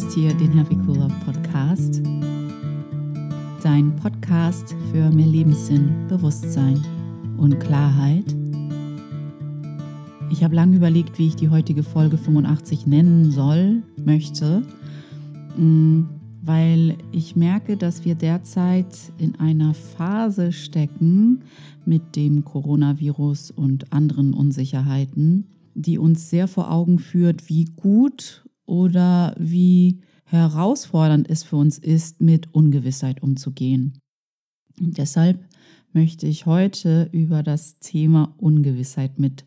hörst 0.00 0.14
hier 0.14 0.32
den 0.34 0.52
Happy 0.52 0.76
Cool 0.86 0.98
Love 0.98 1.14
Podcast, 1.24 2.00
dein 3.64 3.96
Podcast 3.96 4.76
für 4.92 5.10
mehr 5.10 5.26
Lebenssinn, 5.26 6.06
Bewusstsein 6.06 6.80
und 7.36 7.58
Klarheit. 7.58 8.24
Ich 10.30 10.44
habe 10.44 10.54
lange 10.54 10.76
überlegt, 10.76 11.18
wie 11.18 11.26
ich 11.26 11.34
die 11.34 11.48
heutige 11.48 11.82
Folge 11.82 12.16
85 12.16 12.86
nennen 12.86 13.32
soll, 13.32 13.82
möchte, 14.04 14.62
mm, 15.56 16.02
weil 16.42 16.96
ich 17.10 17.34
merke, 17.34 17.76
dass 17.76 18.04
wir 18.04 18.14
derzeit 18.14 18.96
in 19.18 19.34
einer 19.40 19.74
Phase 19.74 20.52
stecken 20.52 21.40
mit 21.84 22.14
dem 22.14 22.44
Coronavirus 22.44 23.50
und 23.50 23.92
anderen 23.92 24.32
Unsicherheiten, 24.32 25.48
die 25.74 25.98
uns 25.98 26.30
sehr 26.30 26.46
vor 26.46 26.70
Augen 26.70 27.00
führt, 27.00 27.48
wie 27.48 27.64
gut 27.64 28.44
oder 28.68 29.34
wie 29.38 30.00
herausfordernd 30.24 31.28
es 31.28 31.42
für 31.42 31.56
uns 31.56 31.78
ist, 31.78 32.20
mit 32.20 32.54
Ungewissheit 32.54 33.22
umzugehen. 33.22 33.98
Und 34.78 34.98
deshalb 34.98 35.44
möchte 35.92 36.26
ich 36.26 36.46
heute 36.46 37.08
über 37.12 37.42
das 37.42 37.80
Thema 37.80 38.34
Ungewissheit 38.36 39.18
mit 39.18 39.46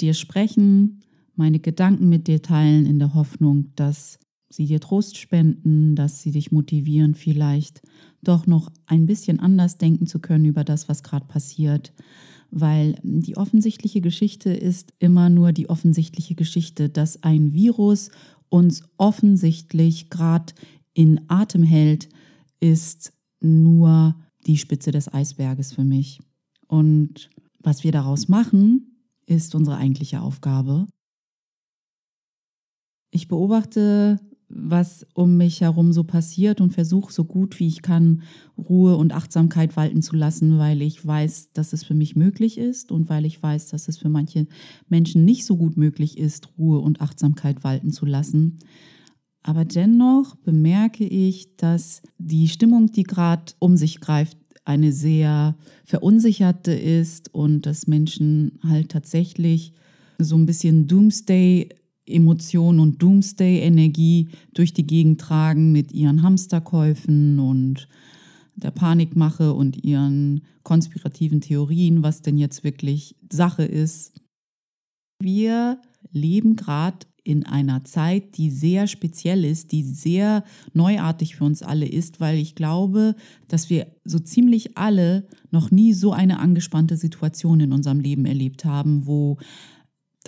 dir 0.00 0.12
sprechen, 0.12 1.00
meine 1.34 1.60
Gedanken 1.60 2.08
mit 2.08 2.26
dir 2.26 2.42
teilen, 2.42 2.84
in 2.84 2.98
der 2.98 3.14
Hoffnung, 3.14 3.72
dass 3.74 4.18
sie 4.50 4.66
dir 4.66 4.80
Trost 4.80 5.16
spenden, 5.16 5.94
dass 5.94 6.20
sie 6.20 6.30
dich 6.30 6.52
motivieren, 6.52 7.14
vielleicht 7.14 7.82
doch 8.22 8.46
noch 8.46 8.70
ein 8.86 9.06
bisschen 9.06 9.40
anders 9.40 9.78
denken 9.78 10.06
zu 10.06 10.18
können 10.18 10.44
über 10.44 10.64
das, 10.64 10.88
was 10.88 11.02
gerade 11.02 11.26
passiert, 11.26 11.92
weil 12.50 12.98
die 13.02 13.36
offensichtliche 13.36 14.00
Geschichte 14.00 14.50
ist 14.50 14.92
immer 14.98 15.30
nur 15.30 15.52
die 15.52 15.68
offensichtliche 15.68 16.34
Geschichte, 16.34 16.88
dass 16.88 17.22
ein 17.22 17.52
Virus 17.52 18.10
uns 18.50 18.82
offensichtlich 18.96 20.10
gerade 20.10 20.54
in 20.94 21.20
Atem 21.28 21.62
hält, 21.62 22.08
ist 22.60 23.12
nur 23.40 24.16
die 24.46 24.58
Spitze 24.58 24.90
des 24.90 25.12
Eisberges 25.12 25.72
für 25.72 25.84
mich. 25.84 26.20
Und 26.66 27.30
was 27.60 27.84
wir 27.84 27.92
daraus 27.92 28.28
machen, 28.28 28.98
ist 29.26 29.54
unsere 29.54 29.76
eigentliche 29.76 30.20
Aufgabe. 30.20 30.86
Ich 33.10 33.28
beobachte 33.28 34.20
was 34.48 35.06
um 35.14 35.36
mich 35.36 35.60
herum 35.60 35.92
so 35.92 36.04
passiert 36.04 36.60
und 36.60 36.72
versuche 36.72 37.12
so 37.12 37.24
gut 37.24 37.58
wie 37.60 37.68
ich 37.68 37.82
kann 37.82 38.22
Ruhe 38.56 38.96
und 38.96 39.12
Achtsamkeit 39.12 39.76
walten 39.76 40.00
zu 40.02 40.16
lassen, 40.16 40.58
weil 40.58 40.80
ich 40.80 41.06
weiß, 41.06 41.52
dass 41.52 41.72
es 41.72 41.84
für 41.84 41.94
mich 41.94 42.16
möglich 42.16 42.56
ist 42.56 42.90
und 42.90 43.08
weil 43.08 43.26
ich 43.26 43.42
weiß, 43.42 43.68
dass 43.68 43.88
es 43.88 43.98
für 43.98 44.08
manche 44.08 44.46
Menschen 44.88 45.24
nicht 45.24 45.44
so 45.44 45.56
gut 45.56 45.76
möglich 45.76 46.18
ist, 46.18 46.48
Ruhe 46.58 46.78
und 46.78 47.00
Achtsamkeit 47.00 47.62
walten 47.62 47.90
zu 47.90 48.06
lassen. 48.06 48.58
Aber 49.42 49.64
dennoch 49.64 50.34
bemerke 50.36 51.04
ich, 51.04 51.56
dass 51.56 52.02
die 52.18 52.48
Stimmung, 52.48 52.90
die 52.92 53.04
gerade 53.04 53.52
um 53.58 53.76
sich 53.76 54.00
greift, 54.00 54.36
eine 54.64 54.92
sehr 54.92 55.56
verunsicherte 55.84 56.72
ist 56.72 57.34
und 57.34 57.64
dass 57.64 57.86
Menschen 57.86 58.58
halt 58.62 58.90
tatsächlich 58.90 59.72
so 60.18 60.36
ein 60.36 60.44
bisschen 60.44 60.86
Doomsday 60.86 61.70
Emotionen 62.08 62.80
und 62.80 63.02
Doomsday-Energie 63.02 64.28
durch 64.54 64.72
die 64.72 64.86
Gegend 64.86 65.20
tragen 65.20 65.72
mit 65.72 65.92
ihren 65.92 66.22
Hamsterkäufen 66.22 67.38
und 67.38 67.88
der 68.56 68.70
Panikmache 68.70 69.52
und 69.54 69.84
ihren 69.84 70.42
konspirativen 70.62 71.40
Theorien, 71.40 72.02
was 72.02 72.22
denn 72.22 72.36
jetzt 72.36 72.64
wirklich 72.64 73.16
Sache 73.30 73.64
ist. 73.64 74.20
Wir 75.20 75.80
leben 76.12 76.56
gerade 76.56 77.06
in 77.28 77.44
einer 77.44 77.84
Zeit, 77.84 78.38
die 78.38 78.50
sehr 78.50 78.86
speziell 78.86 79.44
ist, 79.44 79.72
die 79.72 79.82
sehr 79.82 80.44
neuartig 80.72 81.36
für 81.36 81.44
uns 81.44 81.62
alle 81.62 81.86
ist, 81.86 82.20
weil 82.20 82.38
ich 82.38 82.54
glaube, 82.54 83.16
dass 83.48 83.68
wir 83.68 83.86
so 84.04 84.18
ziemlich 84.18 84.78
alle 84.78 85.28
noch 85.50 85.70
nie 85.70 85.92
so 85.92 86.12
eine 86.12 86.38
angespannte 86.38 86.96
Situation 86.96 87.60
in 87.60 87.72
unserem 87.72 88.00
Leben 88.00 88.24
erlebt 88.24 88.64
haben, 88.64 89.06
wo 89.06 89.36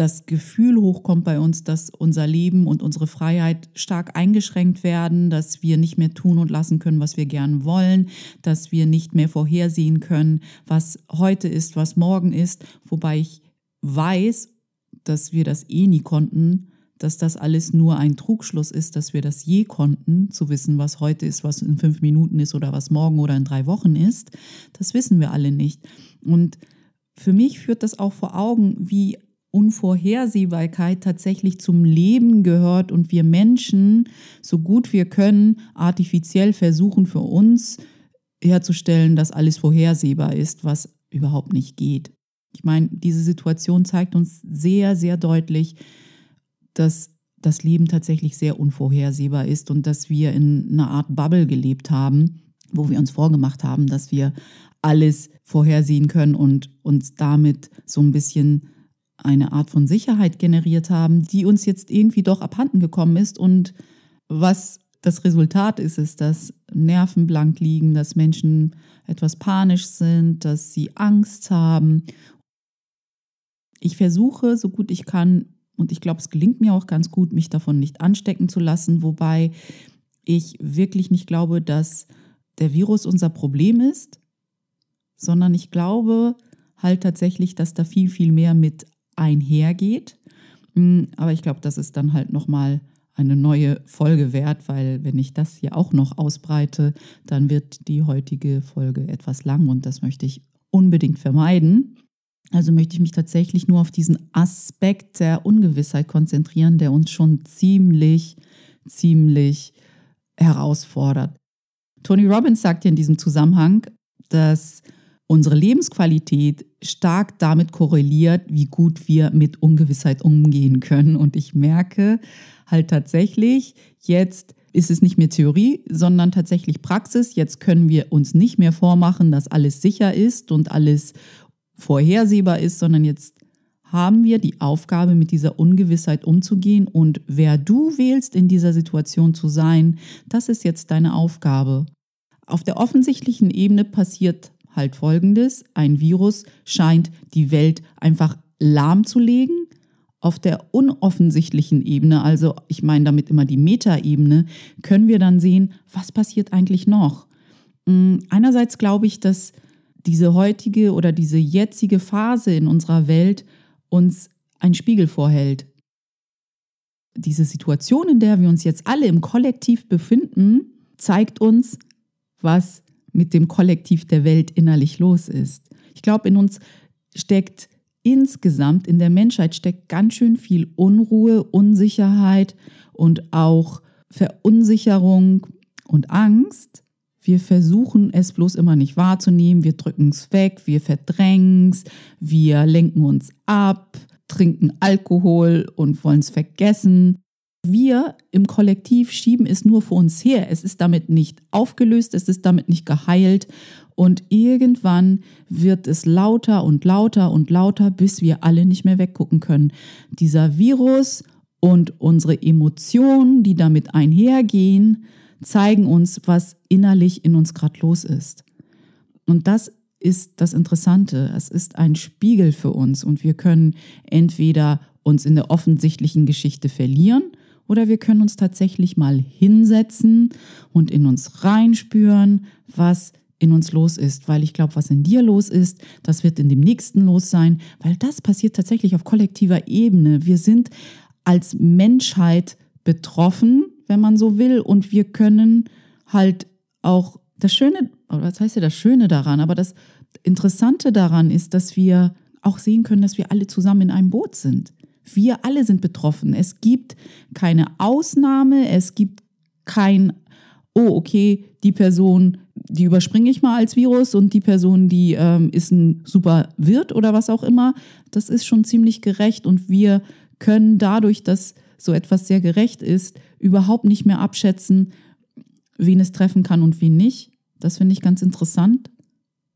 das 0.00 0.25
Gefühl 0.25 0.78
hochkommt 0.78 1.25
bei 1.25 1.38
uns, 1.38 1.62
dass 1.62 1.91
unser 1.91 2.27
Leben 2.27 2.66
und 2.66 2.83
unsere 2.83 3.06
Freiheit 3.06 3.69
stark 3.75 4.16
eingeschränkt 4.16 4.83
werden, 4.83 5.28
dass 5.28 5.62
wir 5.62 5.77
nicht 5.77 5.99
mehr 5.99 6.15
tun 6.15 6.38
und 6.38 6.50
lassen 6.50 6.78
können, 6.78 7.00
was 7.00 7.19
wir 7.19 7.27
gern 7.27 7.65
wollen, 7.65 8.09
dass 8.41 8.72
wir 8.72 8.87
nicht 8.87 9.15
mehr 9.15 9.28
vorhersehen 9.28 10.00
können, 10.00 10.41
was 10.66 10.99
heute 11.12 11.49
ist, 11.49 11.77
was 11.77 11.97
morgen 11.97 12.33
ist, 12.33 12.65
wobei 12.87 13.19
ich 13.19 13.43
weiß, 13.83 14.49
dass 15.05 15.34
wir 15.34 15.44
das 15.44 15.69
eh 15.69 15.87
nie 15.87 16.00
konnten, 16.00 16.69
dass 16.97 17.19
das 17.19 17.37
alles 17.37 17.75
nur 17.75 17.99
ein 17.99 18.16
Trugschluss 18.16 18.71
ist, 18.71 18.97
dass 18.97 19.12
wir 19.12 19.21
das 19.21 19.44
je 19.44 19.65
konnten, 19.65 20.31
zu 20.31 20.49
wissen, 20.49 20.78
was 20.78 21.00
heute 21.00 21.27
ist, 21.27 21.44
was 21.44 21.60
in 21.60 21.77
fünf 21.77 22.00
Minuten 22.00 22.39
ist 22.39 22.55
oder 22.55 22.72
was 22.72 22.89
morgen 22.91 23.19
oder 23.19 23.37
in 23.37 23.44
drei 23.44 23.66
Wochen 23.66 23.97
ist. 23.97 24.31
Das 24.72 24.94
wissen 24.94 25.21
wir 25.21 25.31
alle 25.31 25.53
nicht. 25.53 25.87
Und 26.25 26.56
für 27.19 27.34
mich 27.34 27.59
führt 27.59 27.83
das 27.83 27.99
auch 27.99 28.15
vor 28.15 28.34
Augen, 28.34 28.77
wie 28.78 29.19
Unvorhersehbarkeit 29.53 31.03
tatsächlich 31.03 31.61
zum 31.61 31.84
Leben 31.84 32.43
gehört 32.43 32.93
und 32.93 33.11
wir 33.11 33.25
Menschen, 33.25 34.09
so 34.43 34.59
gut 34.59 34.93
wir 34.93 35.06
können, 35.06 35.61
artifiziell 35.75 36.53
versuchen 36.53 37.06
für 37.06 37.21
uns 37.21 37.78
herzustellen, 38.43 39.16
dass 39.16 39.33
alles 39.33 39.59
vorhersehbar 39.59 40.34
ist, 40.34 40.65
was 40.65 40.94
überhaupt 41.10 41.53
nicht 41.53 41.77
geht. 41.77 42.12
Ich 42.53 42.65
meine, 42.65 42.89
diese 42.91 43.22
Situation 43.22 43.84
zeigt 43.84 44.15
uns 44.15 44.41
sehr, 44.43 44.97
sehr 44.97 45.16
deutlich, 45.16 45.77
dass 46.75 47.10
das 47.41 47.62
Leben 47.62 47.87
tatsächlich 47.87 48.37
sehr 48.37 48.60
unvorhersehbar 48.60 49.47
ist 49.47 49.71
und 49.71 49.87
dass 49.87 50.10
wir 50.10 50.33
in 50.33 50.69
einer 50.72 50.91
Art 50.91 51.06
Bubble 51.09 51.47
gelebt 51.47 51.91
haben, 51.91 52.43
wo 52.72 52.89
wir 52.89 52.99
uns 52.99 53.10
vorgemacht 53.10 53.65
haben, 53.65 53.87
dass 53.87 54.12
wir 54.12 54.33
alles 54.83 55.31
vorhersehen 55.43 56.09
können 56.09 56.34
und 56.34 56.71
uns 56.83 57.15
damit 57.15 57.71
so 57.87 58.00
ein 58.00 58.12
bisschen 58.12 58.69
eine 59.25 59.53
Art 59.53 59.70
von 59.70 59.86
Sicherheit 59.86 60.38
generiert 60.38 60.91
haben, 60.91 61.22
die 61.22 61.44
uns 61.44 61.64
jetzt 61.64 61.91
irgendwie 61.91 62.22
doch 62.22 62.41
abhanden 62.41 62.81
gekommen 62.81 63.16
ist. 63.16 63.38
Und 63.38 63.75
was 64.28 64.78
das 65.03 65.25
Resultat 65.25 65.81
ist, 65.81 65.98
ist, 65.98 66.20
dass 66.20 66.53
Nerven 66.72 67.26
blank 67.26 67.60
liegen, 67.60 67.94
dass 67.94 68.16
Menschen 68.16 68.76
etwas 69.06 69.36
panisch 69.36 69.86
sind, 69.86 70.44
dass 70.44 70.72
sie 70.72 70.97
Angst 70.97 71.50
haben. 71.50 72.04
Ich 73.80 73.97
versuche, 73.97 74.56
so 74.56 74.69
gut 74.69 74.91
ich 74.91 75.04
kann, 75.04 75.47
und 75.76 75.92
ich 75.92 76.00
glaube, 76.00 76.20
es 76.20 76.28
gelingt 76.28 76.60
mir 76.60 76.75
auch 76.75 76.86
ganz 76.86 77.10
gut, 77.10 77.32
mich 77.32 77.48
davon 77.48 77.78
nicht 77.78 78.00
anstecken 78.00 78.48
zu 78.48 78.60
lassen, 78.60 79.03
wobei 79.03 79.53
ich 80.25 80.56
wirklich 80.60 81.10
nicht 81.10 81.26
glaube, 81.26 81.62
dass 81.62 82.06
der 82.59 82.75
Virus 82.75 83.06
unser 83.06 83.30
Problem 83.30 83.80
ist, 83.80 84.20
sondern 85.16 85.54
ich 85.54 85.70
glaube 85.70 86.36
halt 86.76 87.03
tatsächlich, 87.03 87.54
dass 87.54 87.75
da 87.75 87.84
viel, 87.84 88.10
viel 88.10 88.32
mehr 88.32 88.54
mit 88.54 88.86
einhergeht. 89.20 90.16
Hm, 90.75 91.08
aber 91.16 91.32
ich 91.32 91.42
glaube, 91.42 91.60
das 91.60 91.78
ist 91.78 91.97
dann 91.97 92.12
halt 92.12 92.32
nochmal 92.32 92.81
eine 93.14 93.36
neue 93.36 93.82
Folge 93.84 94.32
wert, 94.32 94.69
weil 94.69 95.04
wenn 95.04 95.19
ich 95.19 95.34
das 95.34 95.56
hier 95.56 95.76
auch 95.76 95.92
noch 95.92 96.16
ausbreite, 96.16 96.94
dann 97.26 97.50
wird 97.50 97.86
die 97.86 98.03
heutige 98.03 98.62
Folge 98.62 99.06
etwas 99.09 99.44
lang 99.44 99.69
und 99.69 99.84
das 99.84 100.00
möchte 100.00 100.26
ich 100.26 100.42
unbedingt 100.70 101.19
vermeiden. 101.19 101.97
Also 102.53 102.72
möchte 102.72 102.94
ich 102.94 103.00
mich 103.00 103.12
tatsächlich 103.12 103.69
nur 103.69 103.80
auf 103.80 103.91
diesen 103.91 104.28
Aspekt 104.32 105.20
der 105.20 105.44
Ungewissheit 105.44 106.09
konzentrieren, 106.09 106.78
der 106.78 106.92
uns 106.92 107.10
schon 107.10 107.44
ziemlich, 107.44 108.36
ziemlich 108.88 109.72
herausfordert. 110.36 111.36
Tony 112.03 112.26
Robbins 112.26 112.62
sagt 112.62 112.84
ja 112.84 112.88
in 112.88 112.97
diesem 112.97 113.19
Zusammenhang, 113.19 113.86
dass 114.30 114.82
unsere 115.30 115.54
Lebensqualität 115.54 116.66
stark 116.82 117.38
damit 117.38 117.71
korreliert, 117.71 118.42
wie 118.48 118.66
gut 118.66 119.06
wir 119.06 119.30
mit 119.30 119.62
Ungewissheit 119.62 120.22
umgehen 120.22 120.80
können. 120.80 121.15
Und 121.15 121.36
ich 121.36 121.54
merke 121.54 122.18
halt 122.66 122.88
tatsächlich, 122.91 123.77
jetzt 124.00 124.56
ist 124.72 124.91
es 124.91 125.03
nicht 125.03 125.18
mehr 125.18 125.28
Theorie, 125.28 125.84
sondern 125.88 126.32
tatsächlich 126.32 126.82
Praxis. 126.82 127.36
Jetzt 127.36 127.60
können 127.60 127.88
wir 127.88 128.06
uns 128.10 128.34
nicht 128.34 128.59
mehr 128.59 128.72
vormachen, 128.72 129.30
dass 129.30 129.47
alles 129.47 129.80
sicher 129.80 130.12
ist 130.12 130.50
und 130.50 130.72
alles 130.72 131.12
vorhersehbar 131.76 132.59
ist, 132.59 132.80
sondern 132.80 133.04
jetzt 133.04 133.36
haben 133.84 134.24
wir 134.24 134.41
die 134.41 134.60
Aufgabe, 134.60 135.15
mit 135.15 135.30
dieser 135.30 135.60
Ungewissheit 135.60 136.24
umzugehen. 136.24 136.88
Und 136.88 137.21
wer 137.28 137.56
du 137.56 137.97
wählst, 137.97 138.34
in 138.34 138.48
dieser 138.48 138.72
Situation 138.72 139.33
zu 139.33 139.47
sein, 139.47 140.00
das 140.28 140.48
ist 140.48 140.65
jetzt 140.65 140.91
deine 140.91 141.15
Aufgabe. 141.15 141.86
Auf 142.47 142.65
der 142.65 142.78
offensichtlichen 142.78 143.53
Ebene 143.53 143.84
passiert 143.84 144.50
halt 144.75 144.97
folgendes. 144.97 145.65
Ein 145.75 146.01
Virus 146.01 146.45
scheint 146.65 147.11
die 147.34 147.51
Welt 147.51 147.83
einfach 147.97 148.37
lahmzulegen. 148.59 149.67
Auf 150.22 150.39
der 150.39 150.67
unoffensichtlichen 150.75 151.84
Ebene, 151.84 152.22
also 152.22 152.55
ich 152.69 152.83
meine 152.83 153.07
damit 153.07 153.31
immer 153.31 153.47
die 153.47 153.57
Metaebene, 153.57 154.45
können 154.83 155.09
wir 155.09 155.19
dann 155.19 155.41
sehen, 155.41 155.72
was 155.91 156.13
passiert 156.13 156.53
eigentlich 156.53 156.87
noch. 156.87 157.27
Hm, 157.89 158.21
einerseits 158.28 158.77
glaube 158.77 159.07
ich, 159.07 159.21
dass 159.21 159.53
diese 160.07 160.34
heutige 160.34 160.93
oder 160.93 161.13
diese 161.13 161.39
jetzige 161.39 161.99
Phase 161.99 162.53
in 162.53 162.67
unserer 162.67 163.07
Welt 163.07 163.47
uns 163.89 164.28
einen 164.59 164.75
Spiegel 164.75 165.07
vorhält. 165.07 165.67
diese 167.17 167.45
Situation, 167.45 168.09
in 168.09 168.21
der 168.21 168.41
wir 168.41 168.49
uns 168.49 168.63
jetzt 168.63 168.87
alle 168.87 169.07
im 169.07 169.21
Kollektiv 169.21 169.89
befinden, 169.89 170.72
zeigt 170.97 171.41
uns, 171.41 171.78
was 172.41 172.83
mit 173.12 173.34
dem 173.34 173.48
Kollektiv 173.48 174.07
der 174.07 174.24
Welt 174.24 174.51
innerlich 174.51 174.98
los 174.98 175.28
ist. 175.28 175.68
Ich 175.95 176.03
glaube, 176.03 176.28
in 176.28 176.36
uns 176.36 176.60
steckt 177.15 177.68
insgesamt, 178.03 178.86
in 178.86 178.98
der 178.98 179.10
Menschheit 179.10 179.54
steckt 179.54 179.89
ganz 179.89 180.15
schön 180.15 180.36
viel 180.36 180.72
Unruhe, 180.77 181.42
Unsicherheit 181.45 182.57
und 182.92 183.33
auch 183.33 183.83
Verunsicherung 184.10 185.47
und 185.86 186.10
Angst. 186.10 186.84
Wir 187.22 187.39
versuchen 187.39 188.12
es 188.12 188.33
bloß 188.33 188.54
immer 188.54 188.77
nicht 188.77 188.97
wahrzunehmen, 188.97 189.62
wir 189.62 189.74
drücken 189.74 190.09
es 190.09 190.33
weg, 190.33 190.62
wir 190.65 190.80
verdrängen 190.80 191.71
es, 191.71 191.84
wir 192.18 192.65
lenken 192.65 193.03
uns 193.04 193.30
ab, 193.45 193.98
trinken 194.27 194.72
Alkohol 194.80 195.66
und 195.77 196.03
wollen 196.03 196.21
es 196.21 196.30
vergessen. 196.30 197.18
Wir 197.62 198.16
im 198.30 198.47
Kollektiv 198.47 199.10
schieben 199.10 199.47
es 199.47 199.65
nur 199.65 199.83
vor 199.83 199.98
uns 199.98 200.24
her. 200.24 200.51
Es 200.51 200.65
ist 200.65 200.80
damit 200.80 201.10
nicht 201.10 201.42
aufgelöst, 201.51 202.15
es 202.15 202.28
ist 202.28 202.47
damit 202.47 202.68
nicht 202.68 202.86
geheilt. 202.86 203.48
Und 203.95 204.22
irgendwann 204.30 205.21
wird 205.51 205.86
es 205.86 206.07
lauter 206.07 206.65
und 206.65 206.84
lauter 206.86 207.30
und 207.30 207.51
lauter, 207.51 207.91
bis 207.91 208.22
wir 208.22 208.42
alle 208.45 208.65
nicht 208.65 208.86
mehr 208.86 208.98
weggucken 208.98 209.41
können. 209.41 209.72
Dieser 210.10 210.57
Virus 210.57 211.22
und 211.60 212.01
unsere 212.01 212.41
Emotionen, 212.41 213.42
die 213.42 213.54
damit 213.54 213.95
einhergehen, 213.95 215.04
zeigen 215.42 215.84
uns, 215.84 216.22
was 216.24 216.57
innerlich 216.71 217.27
in 217.27 217.34
uns 217.34 217.53
gerade 217.53 217.78
los 217.80 218.04
ist. 218.04 218.45
Und 219.27 219.47
das 219.47 219.71
ist 219.98 220.41
das 220.41 220.54
Interessante. 220.54 221.30
Es 221.36 221.51
ist 221.51 221.77
ein 221.77 221.95
Spiegel 221.95 222.53
für 222.53 222.72
uns 222.72 223.04
und 223.04 223.22
wir 223.22 223.34
können 223.34 223.74
entweder 224.04 224.80
uns 225.03 225.27
in 225.27 225.34
der 225.34 225.51
offensichtlichen 225.51 226.24
Geschichte 226.24 226.71
verlieren 226.71 227.22
oder 227.71 227.87
wir 227.87 227.99
können 227.99 228.21
uns 228.21 228.34
tatsächlich 228.34 228.97
mal 228.97 229.17
hinsetzen 229.17 230.31
und 230.72 230.91
in 230.91 231.07
uns 231.07 231.45
reinspüren, 231.45 232.47
was 232.67 233.13
in 233.39 233.53
uns 233.53 233.71
los 233.71 233.97
ist, 233.97 234.27
weil 234.27 234.43
ich 234.43 234.55
glaube, 234.55 234.75
was 234.75 234.91
in 234.91 235.05
dir 235.05 235.22
los 235.22 235.49
ist, 235.49 235.81
das 236.03 236.25
wird 236.25 236.41
in 236.41 236.49
dem 236.49 236.59
nächsten 236.59 237.03
los 237.07 237.31
sein, 237.31 237.61
weil 237.78 237.95
das 237.97 238.22
passiert 238.22 238.57
tatsächlich 238.57 238.97
auf 238.97 239.05
kollektiver 239.05 239.69
Ebene. 239.69 240.27
Wir 240.27 240.37
sind 240.37 240.71
als 241.22 241.55
Menschheit 241.55 242.57
betroffen, 242.83 243.67
wenn 243.87 244.01
man 244.01 244.17
so 244.17 244.37
will, 244.37 244.59
und 244.59 244.91
wir 244.91 245.05
können 245.05 245.67
halt 246.07 246.49
auch 246.83 247.21
das 247.39 247.55
Schöne, 247.55 247.89
oder 248.09 248.22
was 248.22 248.41
heißt 248.41 248.57
ja 248.57 248.63
das 248.63 248.75
Schöne 248.75 249.07
daran, 249.07 249.39
aber 249.39 249.55
das 249.55 249.75
Interessante 250.25 250.91
daran 250.91 251.31
ist, 251.31 251.55
dass 251.55 251.77
wir 251.77 252.15
auch 252.43 252.59
sehen 252.59 252.83
können, 252.83 253.03
dass 253.03 253.17
wir 253.17 253.31
alle 253.31 253.47
zusammen 253.47 253.83
in 253.83 253.91
einem 253.93 254.11
Boot 254.11 254.34
sind. 254.34 254.72
Wir 255.04 255.44
alle 255.44 255.64
sind 255.64 255.80
betroffen. 255.80 256.35
Es 256.35 256.61
gibt 256.61 256.97
keine 257.35 257.66
Ausnahme, 257.78 258.68
es 258.68 258.94
gibt 258.94 259.23
kein, 259.64 260.12
oh, 260.75 260.88
okay, 260.97 261.44
die 261.62 261.73
Person, 261.73 262.38
die 262.54 262.85
überspringe 262.85 263.30
ich 263.30 263.42
mal 263.42 263.58
als 263.58 263.76
Virus 263.76 264.14
und 264.14 264.32
die 264.32 264.40
Person, 264.40 264.88
die 264.88 265.14
ähm, 265.14 265.50
ist 265.50 265.70
ein 265.73 266.02
super 266.04 266.50
Wirt 266.56 266.92
oder 266.94 267.12
was 267.12 267.30
auch 267.30 267.42
immer. 267.42 267.75
Das 268.11 268.28
ist 268.28 268.47
schon 268.47 268.64
ziemlich 268.64 269.02
gerecht 269.02 269.47
und 269.47 269.68
wir 269.68 270.02
können 270.38 270.78
dadurch, 270.78 271.23
dass 271.23 271.54
so 271.78 271.92
etwas 271.92 272.26
sehr 272.26 272.40
gerecht 272.40 272.82
ist, 272.82 273.18
überhaupt 273.38 273.85
nicht 273.85 274.04
mehr 274.04 274.20
abschätzen, 274.20 274.92
wen 275.78 276.00
es 276.00 276.12
treffen 276.12 276.42
kann 276.42 276.62
und 276.62 276.80
wen 276.80 276.97
nicht. 276.97 277.30
Das 277.58 277.78
finde 277.78 277.92
ich 277.92 278.00
ganz 278.00 278.23
interessant, 278.23 278.90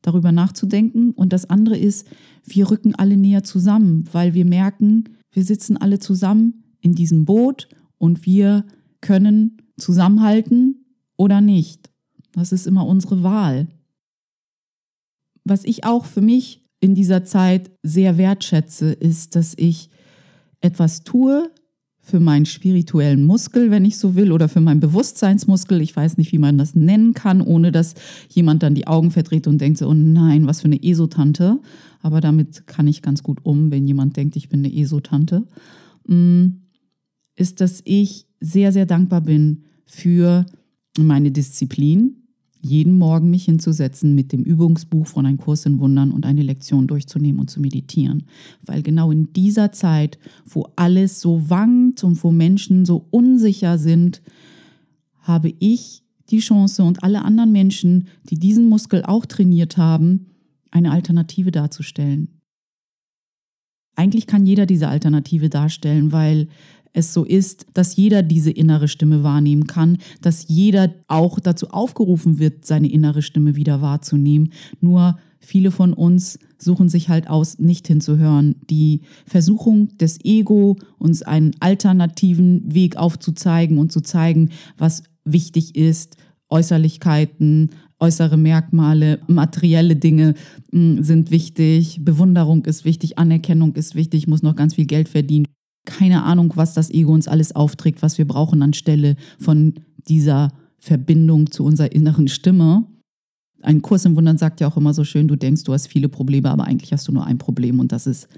darüber 0.02 0.32
nachzudenken. 0.32 1.10
Und 1.12 1.32
das 1.32 1.48
andere 1.48 1.76
ist, 1.76 2.06
wir 2.44 2.70
rücken 2.70 2.94
alle 2.94 3.16
näher 3.16 3.44
zusammen, 3.44 4.04
weil 4.12 4.34
wir 4.34 4.44
merken, 4.44 5.04
wir 5.34 5.44
sitzen 5.44 5.76
alle 5.76 5.98
zusammen 5.98 6.64
in 6.80 6.94
diesem 6.94 7.24
Boot 7.24 7.68
und 7.98 8.24
wir 8.24 8.64
können 9.00 9.58
zusammenhalten 9.76 10.86
oder 11.16 11.40
nicht. 11.40 11.90
Das 12.32 12.52
ist 12.52 12.66
immer 12.66 12.86
unsere 12.86 13.22
Wahl. 13.22 13.68
Was 15.44 15.64
ich 15.64 15.84
auch 15.84 16.04
für 16.04 16.20
mich 16.20 16.62
in 16.80 16.94
dieser 16.94 17.24
Zeit 17.24 17.70
sehr 17.82 18.16
wertschätze, 18.16 18.92
ist, 18.92 19.36
dass 19.36 19.54
ich 19.56 19.90
etwas 20.60 21.02
tue, 21.02 21.50
für 22.04 22.20
meinen 22.20 22.44
spirituellen 22.44 23.24
Muskel, 23.24 23.70
wenn 23.70 23.86
ich 23.86 23.96
so 23.96 24.14
will, 24.14 24.30
oder 24.30 24.50
für 24.50 24.60
meinen 24.60 24.78
Bewusstseinsmuskel. 24.78 25.80
Ich 25.80 25.96
weiß 25.96 26.18
nicht, 26.18 26.32
wie 26.32 26.38
man 26.38 26.58
das 26.58 26.74
nennen 26.74 27.14
kann, 27.14 27.40
ohne 27.40 27.72
dass 27.72 27.94
jemand 28.28 28.62
dann 28.62 28.74
die 28.74 28.86
Augen 28.86 29.10
verdreht 29.10 29.46
und 29.46 29.58
denkt 29.58 29.78
so, 29.78 29.88
oh 29.88 29.94
nein, 29.94 30.46
was 30.46 30.60
für 30.60 30.66
eine 30.66 30.82
Esotante. 30.82 31.58
Aber 32.02 32.20
damit 32.20 32.66
kann 32.66 32.86
ich 32.86 33.00
ganz 33.00 33.22
gut 33.22 33.38
um, 33.42 33.70
wenn 33.70 33.86
jemand 33.86 34.18
denkt, 34.18 34.36
ich 34.36 34.50
bin 34.50 34.58
eine 34.60 34.74
Esotante. 34.76 35.44
Mm, 36.06 36.58
ist, 37.36 37.62
dass 37.62 37.80
ich 37.84 38.26
sehr, 38.38 38.70
sehr 38.70 38.84
dankbar 38.84 39.22
bin 39.22 39.64
für 39.86 40.44
meine 40.98 41.30
Disziplin, 41.30 42.23
jeden 42.64 42.98
Morgen 42.98 43.30
mich 43.30 43.44
hinzusetzen 43.44 44.14
mit 44.14 44.32
dem 44.32 44.42
Übungsbuch 44.42 45.06
von 45.06 45.26
Ein 45.26 45.36
Kurs 45.36 45.66
in 45.66 45.78
Wundern 45.78 46.10
und 46.10 46.26
eine 46.26 46.42
Lektion 46.42 46.86
durchzunehmen 46.86 47.40
und 47.40 47.50
zu 47.50 47.60
meditieren. 47.60 48.24
Weil 48.64 48.82
genau 48.82 49.10
in 49.10 49.32
dieser 49.32 49.70
Zeit, 49.72 50.18
wo 50.46 50.68
alles 50.74 51.20
so 51.20 51.50
wankt 51.50 52.02
und 52.02 52.22
wo 52.24 52.30
Menschen 52.30 52.84
so 52.84 53.06
unsicher 53.10 53.78
sind, 53.78 54.22
habe 55.20 55.52
ich 55.58 56.02
die 56.30 56.38
Chance 56.38 56.84
und 56.84 57.02
alle 57.04 57.22
anderen 57.24 57.52
Menschen, 57.52 58.08
die 58.30 58.38
diesen 58.38 58.68
Muskel 58.68 59.02
auch 59.04 59.26
trainiert 59.26 59.76
haben, 59.76 60.26
eine 60.70 60.90
Alternative 60.90 61.50
darzustellen. 61.50 62.28
Eigentlich 63.96 64.26
kann 64.26 64.46
jeder 64.46 64.66
diese 64.66 64.88
Alternative 64.88 65.48
darstellen, 65.48 66.12
weil 66.12 66.48
es 66.94 67.12
so 67.12 67.24
ist, 67.24 67.66
dass 67.74 67.96
jeder 67.96 68.22
diese 68.22 68.50
innere 68.50 68.88
Stimme 68.88 69.22
wahrnehmen 69.22 69.66
kann, 69.66 69.98
dass 70.22 70.46
jeder 70.48 70.94
auch 71.08 71.40
dazu 71.40 71.68
aufgerufen 71.68 72.38
wird, 72.38 72.64
seine 72.64 72.90
innere 72.90 73.20
Stimme 73.20 73.56
wieder 73.56 73.82
wahrzunehmen. 73.82 74.52
Nur 74.80 75.18
viele 75.40 75.70
von 75.70 75.92
uns 75.92 76.38
suchen 76.56 76.88
sich 76.88 77.08
halt 77.08 77.28
aus, 77.28 77.58
nicht 77.58 77.88
hinzuhören. 77.88 78.54
Die 78.70 79.02
Versuchung 79.26 79.98
des 79.98 80.24
Ego, 80.24 80.78
uns 80.98 81.22
einen 81.22 81.52
alternativen 81.60 82.72
Weg 82.72 82.96
aufzuzeigen 82.96 83.78
und 83.78 83.92
zu 83.92 84.00
zeigen, 84.00 84.50
was 84.78 85.02
wichtig 85.24 85.74
ist, 85.74 86.16
Äußerlichkeiten, 86.48 87.70
äußere 87.98 88.36
Merkmale, 88.36 89.20
materielle 89.26 89.96
Dinge 89.96 90.34
hm, 90.70 91.02
sind 91.02 91.32
wichtig, 91.32 91.98
Bewunderung 92.04 92.64
ist 92.66 92.84
wichtig, 92.84 93.18
Anerkennung 93.18 93.74
ist 93.74 93.96
wichtig, 93.96 94.22
ich 94.22 94.28
muss 94.28 94.42
noch 94.42 94.54
ganz 94.54 94.74
viel 94.74 94.86
Geld 94.86 95.08
verdienen 95.08 95.46
keine 95.84 96.22
Ahnung, 96.22 96.52
was 96.56 96.74
das 96.74 96.90
Ego 96.90 97.12
uns 97.12 97.28
alles 97.28 97.54
aufträgt, 97.54 98.02
was 98.02 98.18
wir 98.18 98.26
brauchen 98.26 98.62
anstelle 98.62 99.16
von 99.38 99.74
dieser 100.08 100.52
Verbindung 100.78 101.50
zu 101.50 101.64
unserer 101.64 101.92
inneren 101.92 102.28
Stimme. 102.28 102.84
Ein 103.62 103.80
Kurs 103.80 104.04
im 104.04 104.16
Wundern 104.16 104.36
sagt 104.36 104.60
ja 104.60 104.68
auch 104.68 104.76
immer 104.76 104.92
so 104.92 105.04
schön, 105.04 105.28
du 105.28 105.36
denkst, 105.36 105.64
du 105.64 105.72
hast 105.72 105.86
viele 105.86 106.08
Probleme, 106.08 106.50
aber 106.50 106.64
eigentlich 106.64 106.92
hast 106.92 107.08
du 107.08 107.12
nur 107.12 107.24
ein 107.24 107.38
Problem 107.38 107.80
und 107.80 107.92
das 107.92 108.06
ist, 108.06 108.28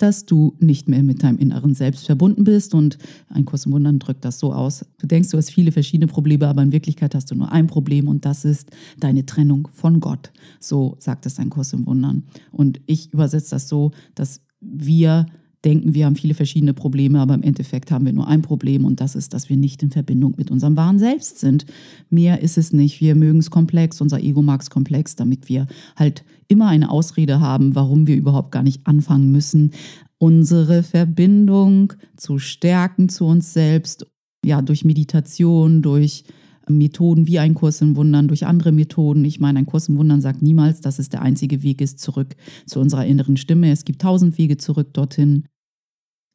dass 0.00 0.24
du 0.24 0.56
nicht 0.58 0.88
mehr 0.88 1.02
mit 1.02 1.22
deinem 1.22 1.38
inneren 1.38 1.74
Selbst 1.74 2.06
verbunden 2.06 2.44
bist. 2.44 2.74
Und 2.74 2.96
ein 3.28 3.44
Kurs 3.44 3.66
im 3.66 3.72
Wundern 3.72 3.98
drückt 3.98 4.24
das 4.24 4.38
so 4.38 4.52
aus. 4.52 4.84
Du 4.98 5.06
denkst, 5.06 5.30
du 5.30 5.36
hast 5.36 5.50
viele 5.50 5.72
verschiedene 5.72 6.06
Probleme, 6.06 6.48
aber 6.48 6.62
in 6.62 6.72
Wirklichkeit 6.72 7.14
hast 7.14 7.30
du 7.30 7.34
nur 7.34 7.52
ein 7.52 7.66
Problem 7.66 8.08
und 8.08 8.24
das 8.24 8.44
ist 8.44 8.70
deine 8.98 9.26
Trennung 9.26 9.68
von 9.72 10.00
Gott. 10.00 10.32
So 10.58 10.96
sagt 11.00 11.26
es 11.26 11.38
ein 11.38 11.50
Kurs 11.50 11.72
im 11.72 11.86
Wundern. 11.86 12.24
Und 12.50 12.80
ich 12.86 13.12
übersetze 13.12 13.50
das 13.50 13.68
so, 13.68 13.90
dass 14.14 14.40
wir 14.60 15.26
denken, 15.64 15.94
wir 15.94 16.06
haben 16.06 16.16
viele 16.16 16.34
verschiedene 16.34 16.74
Probleme, 16.74 17.20
aber 17.20 17.34
im 17.34 17.42
Endeffekt 17.42 17.90
haben 17.90 18.06
wir 18.06 18.12
nur 18.12 18.26
ein 18.26 18.42
Problem 18.42 18.84
und 18.84 19.00
das 19.00 19.14
ist, 19.14 19.34
dass 19.34 19.48
wir 19.48 19.56
nicht 19.56 19.82
in 19.82 19.90
Verbindung 19.90 20.34
mit 20.36 20.50
unserem 20.50 20.76
wahren 20.76 20.98
Selbst 20.98 21.38
sind. 21.38 21.66
Mehr 22.08 22.40
ist 22.40 22.56
es 22.56 22.72
nicht. 22.72 23.00
Wir 23.00 23.14
mögen 23.14 23.38
es 23.38 23.50
komplex, 23.50 24.00
unser 24.00 24.20
Ego 24.20 24.42
mag 24.42 24.62
es 24.62 24.70
komplex, 24.70 25.16
damit 25.16 25.48
wir 25.48 25.66
halt 25.96 26.24
immer 26.48 26.68
eine 26.68 26.90
Ausrede 26.90 27.40
haben, 27.40 27.74
warum 27.74 28.06
wir 28.06 28.16
überhaupt 28.16 28.52
gar 28.52 28.62
nicht 28.62 28.86
anfangen 28.86 29.30
müssen, 29.30 29.72
unsere 30.18 30.82
Verbindung 30.82 31.92
zu 32.16 32.38
stärken 32.38 33.08
zu 33.08 33.24
uns 33.26 33.52
selbst, 33.52 34.06
ja, 34.44 34.62
durch 34.62 34.84
Meditation, 34.84 35.82
durch 35.82 36.24
Methoden 36.68 37.26
wie 37.26 37.38
ein 37.38 37.54
Kurs 37.54 37.80
in 37.80 37.96
Wundern, 37.96 38.28
durch 38.28 38.46
andere 38.46 38.72
Methoden. 38.72 39.24
Ich 39.24 39.40
meine, 39.40 39.58
ein 39.58 39.66
Kurs 39.66 39.88
in 39.88 39.96
Wundern 39.96 40.20
sagt 40.20 40.42
niemals, 40.42 40.80
dass 40.80 40.98
es 40.98 41.08
der 41.08 41.22
einzige 41.22 41.62
Weg 41.62 41.80
ist 41.80 41.98
zurück 41.98 42.36
zu 42.66 42.80
unserer 42.80 43.06
inneren 43.06 43.36
Stimme. 43.36 43.70
Es 43.70 43.84
gibt 43.84 44.02
tausend 44.02 44.38
Wege 44.38 44.56
zurück 44.56 44.92
dorthin. 44.94 45.44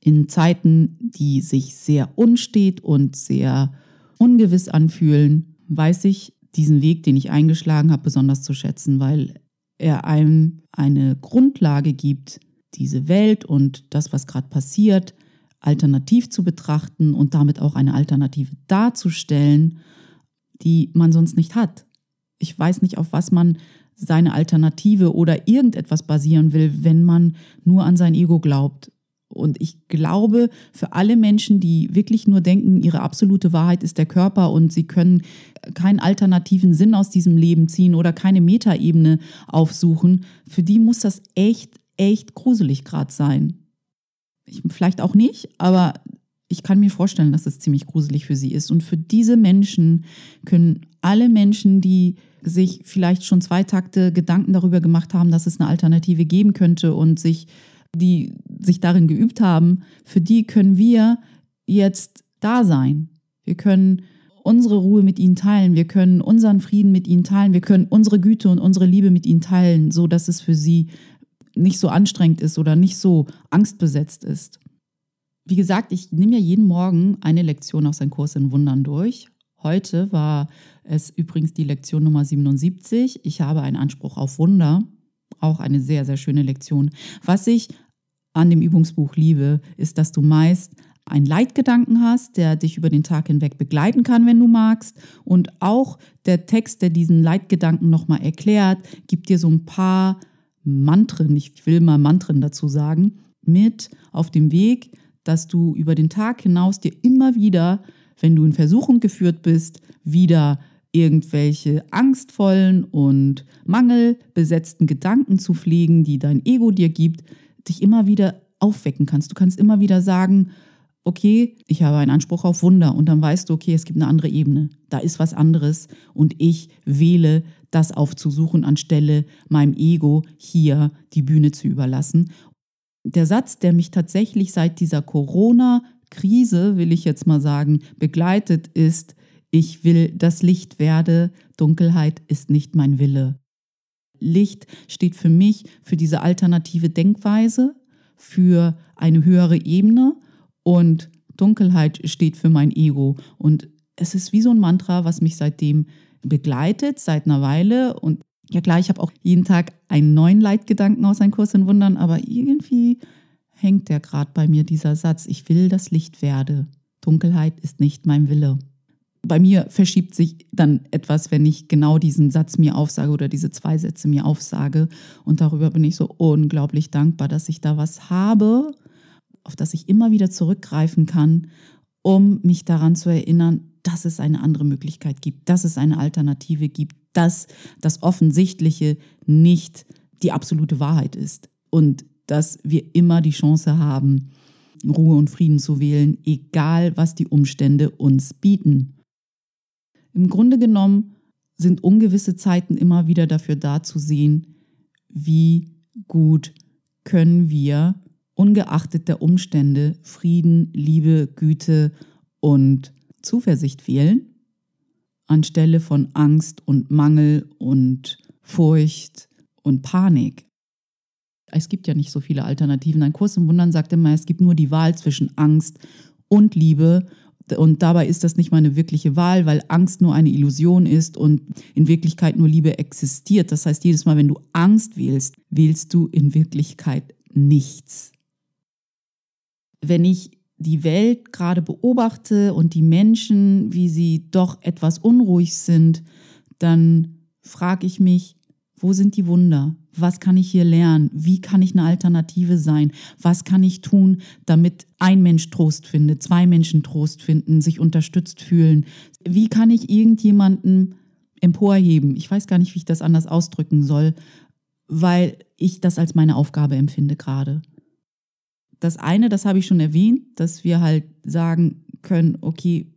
In 0.05 0.29
Zeiten, 0.29 0.97
die 0.99 1.41
sich 1.41 1.75
sehr 1.75 2.09
unstet 2.15 2.81
und 2.81 3.15
sehr 3.15 3.73
ungewiss 4.19 4.69
anfühlen, 4.69 5.55
weiß 5.67 6.05
ich 6.05 6.33
diesen 6.55 6.81
Weg, 6.81 7.03
den 7.03 7.17
ich 7.17 7.31
eingeschlagen 7.31 7.91
habe, 7.91 8.03
besonders 8.03 8.43
zu 8.43 8.53
schätzen, 8.53 8.99
weil 8.99 9.41
er 9.77 10.05
einem 10.05 10.61
eine 10.71 11.15
Grundlage 11.15 11.93
gibt, 11.93 12.39
diese 12.75 13.07
Welt 13.07 13.45
und 13.45 13.93
das, 13.93 14.13
was 14.13 14.27
gerade 14.27 14.47
passiert, 14.47 15.15
alternativ 15.59 16.29
zu 16.29 16.43
betrachten 16.43 17.13
und 17.13 17.33
damit 17.33 17.59
auch 17.59 17.75
eine 17.75 17.95
Alternative 17.95 18.55
darzustellen 18.67 19.79
die 20.61 20.91
man 20.93 21.11
sonst 21.11 21.37
nicht 21.37 21.55
hat. 21.55 21.85
Ich 22.37 22.57
weiß 22.57 22.81
nicht, 22.81 22.97
auf 22.97 23.11
was 23.11 23.31
man 23.31 23.57
seine 23.95 24.33
Alternative 24.33 25.15
oder 25.15 25.47
irgendetwas 25.47 26.03
basieren 26.03 26.51
will, 26.51 26.83
wenn 26.83 27.03
man 27.03 27.35
nur 27.63 27.85
an 27.85 27.95
sein 27.95 28.13
Ego 28.13 28.39
glaubt 28.39 28.91
Und 29.35 29.61
ich 29.61 29.87
glaube, 29.87 30.49
für 30.71 30.93
alle 30.93 31.17
Menschen, 31.17 31.59
die 31.59 31.89
wirklich 31.93 32.27
nur 32.27 32.41
denken, 32.41 32.81
ihre 32.81 33.01
absolute 33.01 33.53
Wahrheit 33.53 33.83
ist 33.83 33.97
der 33.97 34.05
Körper 34.05 34.51
und 34.51 34.71
sie 34.71 34.83
können 34.87 35.21
keinen 35.73 35.99
alternativen 35.99 36.73
Sinn 36.73 36.95
aus 36.95 37.09
diesem 37.09 37.37
Leben 37.37 37.67
ziehen 37.67 37.95
oder 37.95 38.13
keine 38.13 38.41
Metaebene 38.41 39.19
aufsuchen, 39.47 40.25
für 40.47 40.63
die 40.63 40.79
muss 40.79 40.99
das 40.99 41.21
echt, 41.35 41.79
echt 41.97 42.33
gruselig 42.35 42.83
gerade 42.83 43.11
sein. 43.11 43.59
Ich, 44.45 44.61
vielleicht 44.69 45.01
auch 45.01 45.15
nicht, 45.15 45.49
aber 45.57 45.93
ich 46.47 46.63
kann 46.63 46.79
mir 46.79 46.91
vorstellen, 46.91 47.31
dass 47.31 47.45
es 47.45 47.59
ziemlich 47.59 47.85
gruselig 47.85 48.25
für 48.25 48.35
sie 48.35 48.51
ist. 48.51 48.71
Und 48.71 48.83
für 48.83 48.97
diese 48.97 49.35
Menschen 49.35 50.05
können 50.45 50.81
alle 51.01 51.29
Menschen, 51.29 51.81
die 51.81 52.15
sich 52.43 52.81
vielleicht 52.83 53.25
schon 53.25 53.41
zwei 53.41 53.63
Takte 53.63 54.11
Gedanken 54.11 54.53
darüber 54.53 54.79
gemacht 54.79 55.13
haben, 55.13 55.31
dass 55.31 55.47
es 55.47 55.59
eine 55.59 55.69
Alternative 55.69 56.25
geben 56.25 56.53
könnte 56.53 56.93
und 56.93 57.19
sich, 57.19 57.47
die 57.95 58.33
sich 58.59 58.79
darin 58.79 59.07
geübt 59.07 59.41
haben, 59.41 59.83
für 60.03 60.21
die 60.21 60.45
können 60.45 60.77
wir 60.77 61.19
jetzt 61.65 62.23
da 62.39 62.63
sein. 62.63 63.09
Wir 63.43 63.55
können 63.55 64.03
unsere 64.43 64.77
Ruhe 64.77 65.01
mit 65.01 65.17
ihnen 65.17 65.35
teilen, 65.35 65.73
wir 65.75 65.85
können 65.85 66.21
unseren 66.21 66.59
Frieden 66.59 66.91
mit 66.91 67.07
ihnen 67.07 67.23
teilen, 67.23 67.53
wir 67.53 67.61
können 67.61 67.87
unsere 67.89 68.19
Güte 68.19 68.49
und 68.49 68.59
unsere 68.59 68.85
Liebe 68.85 69.09
mit 69.09 69.25
ihnen 69.25 69.41
teilen, 69.41 69.89
so 69.91 70.05
dass 70.05 70.27
es 70.27 70.41
für 70.41 70.53
sie 70.53 70.89
nicht 71.55 71.79
so 71.79 71.87
anstrengend 71.87 72.41
ist 72.41 72.59
oder 72.59 72.75
nicht 72.75 72.97
so 72.97 73.25
angstbesetzt 73.49 74.23
ist. 74.23 74.59
Wie 75.45 75.55
gesagt, 75.55 75.91
ich 75.91 76.11
nehme 76.11 76.33
ja 76.33 76.39
jeden 76.39 76.67
Morgen 76.67 77.17
eine 77.21 77.41
Lektion 77.41 77.87
aus 77.87 78.01
einem 78.01 78.11
Kurs 78.11 78.35
in 78.35 78.51
Wundern 78.51 78.83
durch. 78.83 79.29
Heute 79.61 80.11
war 80.11 80.47
es 80.83 81.09
übrigens 81.09 81.53
die 81.53 81.63
Lektion 81.63 82.03
Nummer 82.03 82.23
77. 82.23 83.21
Ich 83.23 83.41
habe 83.41 83.61
einen 83.61 83.77
Anspruch 83.77 84.17
auf 84.17 84.37
Wunder. 84.37 84.83
Auch 85.39 85.59
eine 85.59 85.81
sehr, 85.81 86.05
sehr 86.05 86.17
schöne 86.17 86.43
Lektion. 86.43 86.91
Was 87.23 87.47
ich 87.47 87.69
an 88.35 88.49
dem 88.49 88.61
Übungsbuch 88.61 89.15
liebe, 89.15 89.61
ist, 89.77 89.97
dass 89.97 90.11
du 90.11 90.21
meist 90.21 90.73
einen 91.05 91.25
Leitgedanken 91.25 92.01
hast, 92.01 92.37
der 92.37 92.55
dich 92.55 92.77
über 92.77 92.89
den 92.89 93.03
Tag 93.03 93.27
hinweg 93.27 93.57
begleiten 93.57 94.03
kann, 94.03 94.25
wenn 94.25 94.39
du 94.39 94.47
magst. 94.47 94.97
Und 95.23 95.49
auch 95.61 95.99
der 96.25 96.47
Text, 96.47 96.81
der 96.81 96.89
diesen 96.89 97.21
Leitgedanken 97.21 97.89
nochmal 97.89 98.21
erklärt, 98.21 98.79
gibt 99.07 99.29
dir 99.29 99.37
so 99.37 99.49
ein 99.49 99.65
paar 99.65 100.19
Mantren, 100.63 101.35
ich 101.37 101.65
will 101.65 101.79
mal 101.79 101.99
Mantren 101.99 102.41
dazu 102.41 102.67
sagen, 102.67 103.19
mit 103.45 103.91
auf 104.11 104.31
dem 104.31 104.51
Weg, 104.51 104.91
dass 105.23 105.47
du 105.47 105.75
über 105.75 105.93
den 105.93 106.09
Tag 106.09 106.41
hinaus 106.41 106.79
dir 106.79 106.91
immer 107.03 107.35
wieder, 107.35 107.83
wenn 108.19 108.35
du 108.35 108.43
in 108.43 108.53
Versuchung 108.53 108.99
geführt 108.99 109.43
bist, 109.43 109.81
wieder 110.03 110.59
irgendwelche 110.91 111.83
angstvollen 111.91 112.85
und 112.85 113.45
mangelbesetzten 113.65 114.87
Gedanken 114.87 115.37
zu 115.37 115.53
pflegen, 115.53 116.03
die 116.03 116.17
dein 116.17 116.43
Ego 116.45 116.71
dir 116.71 116.89
gibt, 116.89 117.23
dich 117.67 117.81
immer 117.81 118.07
wieder 118.07 118.41
aufwecken 118.59 119.05
kannst. 119.05 119.31
Du 119.31 119.35
kannst 119.35 119.59
immer 119.59 119.79
wieder 119.79 120.01
sagen, 120.01 120.51
okay, 121.03 121.57
ich 121.67 121.83
habe 121.83 121.97
einen 121.97 122.11
Anspruch 122.11 122.45
auf 122.45 122.63
Wunder 122.63 122.95
und 122.95 123.05
dann 123.07 123.21
weißt 123.21 123.49
du, 123.49 123.53
okay, 123.53 123.73
es 123.73 123.85
gibt 123.85 123.97
eine 123.97 124.07
andere 124.07 124.27
Ebene, 124.27 124.69
da 124.89 124.97
ist 124.97 125.19
was 125.19 125.33
anderes 125.33 125.87
und 126.13 126.33
ich 126.39 126.69
wähle 126.83 127.43
das 127.69 127.91
aufzusuchen, 127.91 128.63
anstelle 128.63 129.25
meinem 129.49 129.73
Ego 129.73 130.23
hier 130.37 130.91
die 131.13 131.21
Bühne 131.21 131.51
zu 131.51 131.67
überlassen 131.67 132.31
der 133.05 133.25
Satz, 133.25 133.59
der 133.59 133.71
mich 133.71 133.91
tatsächlich 133.91 134.51
seit 134.51 134.79
dieser 134.79 135.01
Corona-Krise, 135.01 136.75
will 136.75 136.91
ich 136.91 137.05
jetzt 137.05 137.27
mal 137.27 137.39
sagen, 137.39 137.81
begleitet, 137.97 138.67
ist, 138.67 139.15
ich 139.51 139.83
will 139.83 140.11
das 140.15 140.41
Licht 140.41 140.79
werde, 140.79 141.31
Dunkelheit 141.55 142.21
ist 142.27 142.49
nicht 142.49 142.75
mein 142.75 142.99
Wille. 142.99 143.39
Licht 144.19 144.67
steht 144.87 145.15
für 145.15 145.29
mich 145.29 145.65
für 145.81 145.97
diese 145.97 146.21
alternative 146.21 146.89
Denkweise, 146.89 147.75
für 148.15 148.77
eine 148.95 149.23
höhere 149.25 149.63
Ebene 149.65 150.15
und 150.63 151.09
Dunkelheit 151.37 151.99
steht 152.05 152.37
für 152.37 152.49
mein 152.49 152.71
Ego. 152.71 153.17
Und 153.37 153.67
es 153.95 154.15
ist 154.15 154.33
wie 154.33 154.41
so 154.41 154.51
ein 154.51 154.59
Mantra, 154.59 155.05
was 155.05 155.21
mich 155.21 155.37
seitdem 155.37 155.87
begleitet, 156.21 156.99
seit 156.99 157.25
einer 157.25 157.41
Weile. 157.41 157.99
Und 157.99 158.21
ja 158.49 158.61
klar, 158.61 158.79
ich 158.79 158.89
habe 158.89 159.01
auch 159.01 159.11
jeden 159.21 159.43
Tag 159.43 159.73
einen 159.87 160.13
neuen 160.13 160.41
Leitgedanken 160.41 161.05
aus 161.05 161.21
einem 161.21 161.31
Kurs 161.31 161.53
in 161.53 161.67
Wundern, 161.67 161.97
aber 161.97 162.19
irgendwie 162.27 162.99
hängt 163.51 163.89
der 163.89 163.99
gerade 163.99 164.31
bei 164.33 164.47
mir, 164.47 164.63
dieser 164.63 164.95
Satz, 164.95 165.25
ich 165.27 165.47
will 165.49 165.69
das 165.69 165.91
Licht 165.91 166.21
werde. 166.21 166.67
Dunkelheit 167.01 167.59
ist 167.59 167.79
nicht 167.79 168.05
mein 168.05 168.29
Wille. 168.29 168.59
Bei 169.27 169.39
mir 169.39 169.65
verschiebt 169.69 170.13
sich 170.13 170.47
dann 170.51 170.81
etwas, 170.91 171.31
wenn 171.31 171.45
ich 171.45 171.67
genau 171.67 171.97
diesen 171.97 172.29
Satz 172.29 172.57
mir 172.57 172.75
aufsage 172.75 173.11
oder 173.11 173.27
diese 173.27 173.49
zwei 173.49 173.77
Sätze 173.77 174.07
mir 174.07 174.25
aufsage. 174.25 174.87
Und 175.23 175.41
darüber 175.41 175.71
bin 175.71 175.83
ich 175.83 175.95
so 175.95 176.05
unglaublich 176.17 176.91
dankbar, 176.91 177.27
dass 177.27 177.49
ich 177.49 177.59
da 177.59 177.75
was 177.75 178.09
habe, 178.09 178.75
auf 179.43 179.55
das 179.55 179.73
ich 179.73 179.89
immer 179.89 180.11
wieder 180.11 180.29
zurückgreifen 180.29 181.07
kann, 181.07 181.47
um 182.03 182.39
mich 182.43 182.65
daran 182.65 182.95
zu 182.95 183.09
erinnern, 183.09 183.71
dass 183.81 184.05
es 184.05 184.19
eine 184.19 184.41
andere 184.41 184.65
Möglichkeit 184.65 185.21
gibt, 185.21 185.49
dass 185.49 185.63
es 185.63 185.77
eine 185.77 185.97
Alternative 185.97 186.69
gibt, 186.69 186.95
dass 187.13 187.47
das 187.81 188.03
Offensichtliche 188.03 188.97
nicht 189.25 189.85
die 190.21 190.31
absolute 190.31 190.79
Wahrheit 190.79 191.15
ist 191.15 191.49
und 191.69 192.05
dass 192.27 192.59
wir 192.63 192.95
immer 192.95 193.21
die 193.21 193.31
Chance 193.31 193.77
haben, 193.77 194.31
Ruhe 194.87 195.15
und 195.15 195.29
Frieden 195.29 195.59
zu 195.59 195.79
wählen, 195.79 196.17
egal 196.25 196.95
was 196.95 197.15
die 197.15 197.27
Umstände 197.27 197.89
uns 197.89 198.33
bieten. 198.33 198.95
Im 200.15 200.27
Grunde 200.27 200.57
genommen 200.57 201.11
sind 201.55 201.83
ungewisse 201.83 202.35
Zeiten 202.35 202.75
immer 202.77 203.07
wieder 203.07 203.27
dafür 203.27 203.55
da 203.55 203.83
zu 203.83 203.99
sehen, 203.99 204.55
wie 205.09 205.69
gut 206.07 206.53
können 207.03 207.49
wir 207.49 207.95
ungeachtet 208.33 209.07
der 209.07 209.21
Umstände 209.21 209.95
Frieden, 210.01 210.71
Liebe, 210.73 211.29
Güte 211.35 211.91
und 212.39 212.91
Zuversicht 213.21 213.87
wählen 213.87 214.35
anstelle 215.27 215.79
von 215.79 216.09
Angst 216.13 216.61
und 216.65 216.91
Mangel 216.91 217.49
und 217.57 218.17
Furcht 218.41 219.29
und 219.63 219.81
Panik. 219.81 220.45
Es 221.47 221.69
gibt 221.69 221.87
ja 221.87 221.93
nicht 221.93 222.11
so 222.11 222.19
viele 222.19 222.43
Alternativen. 222.43 223.01
Ein 223.03 223.13
Kurs 223.13 223.37
im 223.37 223.47
Wundern 223.47 223.71
sagt 223.71 223.93
immer, 223.93 224.13
es 224.13 224.25
gibt 224.25 224.41
nur 224.41 224.55
die 224.55 224.71
Wahl 224.71 224.95
zwischen 224.97 225.35
Angst 225.37 225.79
und 226.27 226.55
Liebe. 226.55 227.05
Und 227.53 227.83
dabei 227.83 228.07
ist 228.07 228.23
das 228.23 228.37
nicht 228.37 228.51
mal 228.51 228.57
eine 228.57 228.75
wirkliche 228.75 229.15
Wahl, 229.15 229.45
weil 229.45 229.63
Angst 229.67 230.01
nur 230.01 230.13
eine 230.13 230.29
Illusion 230.29 230.85
ist 230.85 231.15
und 231.15 231.41
in 231.75 231.87
Wirklichkeit 231.87 232.37
nur 232.37 232.47
Liebe 232.47 232.79
existiert. 232.79 233.51
Das 233.51 233.65
heißt, 233.65 233.83
jedes 233.83 234.05
Mal, 234.05 234.17
wenn 234.17 234.27
du 234.27 234.39
Angst 234.53 234.97
wählst, 234.97 235.35
wählst 235.49 235.93
du 235.93 236.07
in 236.07 236.33
Wirklichkeit 236.33 237.13
nichts. 237.33 238.11
Wenn 239.81 240.05
ich 240.05 240.31
die 240.57 240.83
Welt 240.83 241.31
gerade 241.31 241.61
beobachte 241.61 242.53
und 242.53 242.73
die 242.73 242.81
Menschen, 242.81 243.73
wie 243.73 243.89
sie 243.89 244.31
doch 244.31 244.57
etwas 244.61 244.97
unruhig 244.97 245.55
sind, 245.55 246.03
dann 246.59 247.19
frage 247.41 247.85
ich 247.85 247.99
mich, 247.99 248.37
wo 248.77 248.93
sind 248.93 249.15
die 249.15 249.27
Wunder? 249.27 249.75
Was 249.95 250.19
kann 250.19 250.37
ich 250.37 250.51
hier 250.51 250.65
lernen? 250.65 251.09
Wie 251.13 251.39
kann 251.39 251.61
ich 251.61 251.73
eine 251.73 251.83
Alternative 251.83 252.57
sein? 252.57 252.91
Was 253.21 253.43
kann 253.43 253.63
ich 253.63 253.81
tun, 253.81 254.21
damit 254.45 254.87
ein 254.99 255.23
Mensch 255.23 255.49
Trost 255.49 255.87
findet, 255.87 256.21
zwei 256.21 256.45
Menschen 256.45 256.83
Trost 256.83 257.21
finden, 257.21 257.61
sich 257.61 257.79
unterstützt 257.79 258.41
fühlen? 258.41 258.85
Wie 259.23 259.47
kann 259.47 259.69
ich 259.69 259.89
irgendjemanden 259.89 260.95
emporheben? 261.39 262.15
Ich 262.15 262.29
weiß 262.29 262.47
gar 262.47 262.57
nicht, 262.57 262.75
wie 262.75 262.79
ich 262.79 262.85
das 262.85 263.01
anders 263.01 263.27
ausdrücken 263.27 263.83
soll, 263.83 264.13
weil 264.87 265.37
ich 265.57 265.79
das 265.79 265.97
als 265.97 266.15
meine 266.15 266.35
Aufgabe 266.35 266.75
empfinde 266.75 267.15
gerade 267.15 267.61
das 268.79 268.97
eine, 268.97 269.29
das 269.29 269.45
habe 269.45 269.59
ich 269.59 269.65
schon 269.65 269.79
erwähnt, 269.79 270.39
dass 270.39 270.63
wir 270.63 270.81
halt 270.81 271.05
sagen 271.23 271.85
können, 272.01 272.37
okay, 272.41 272.93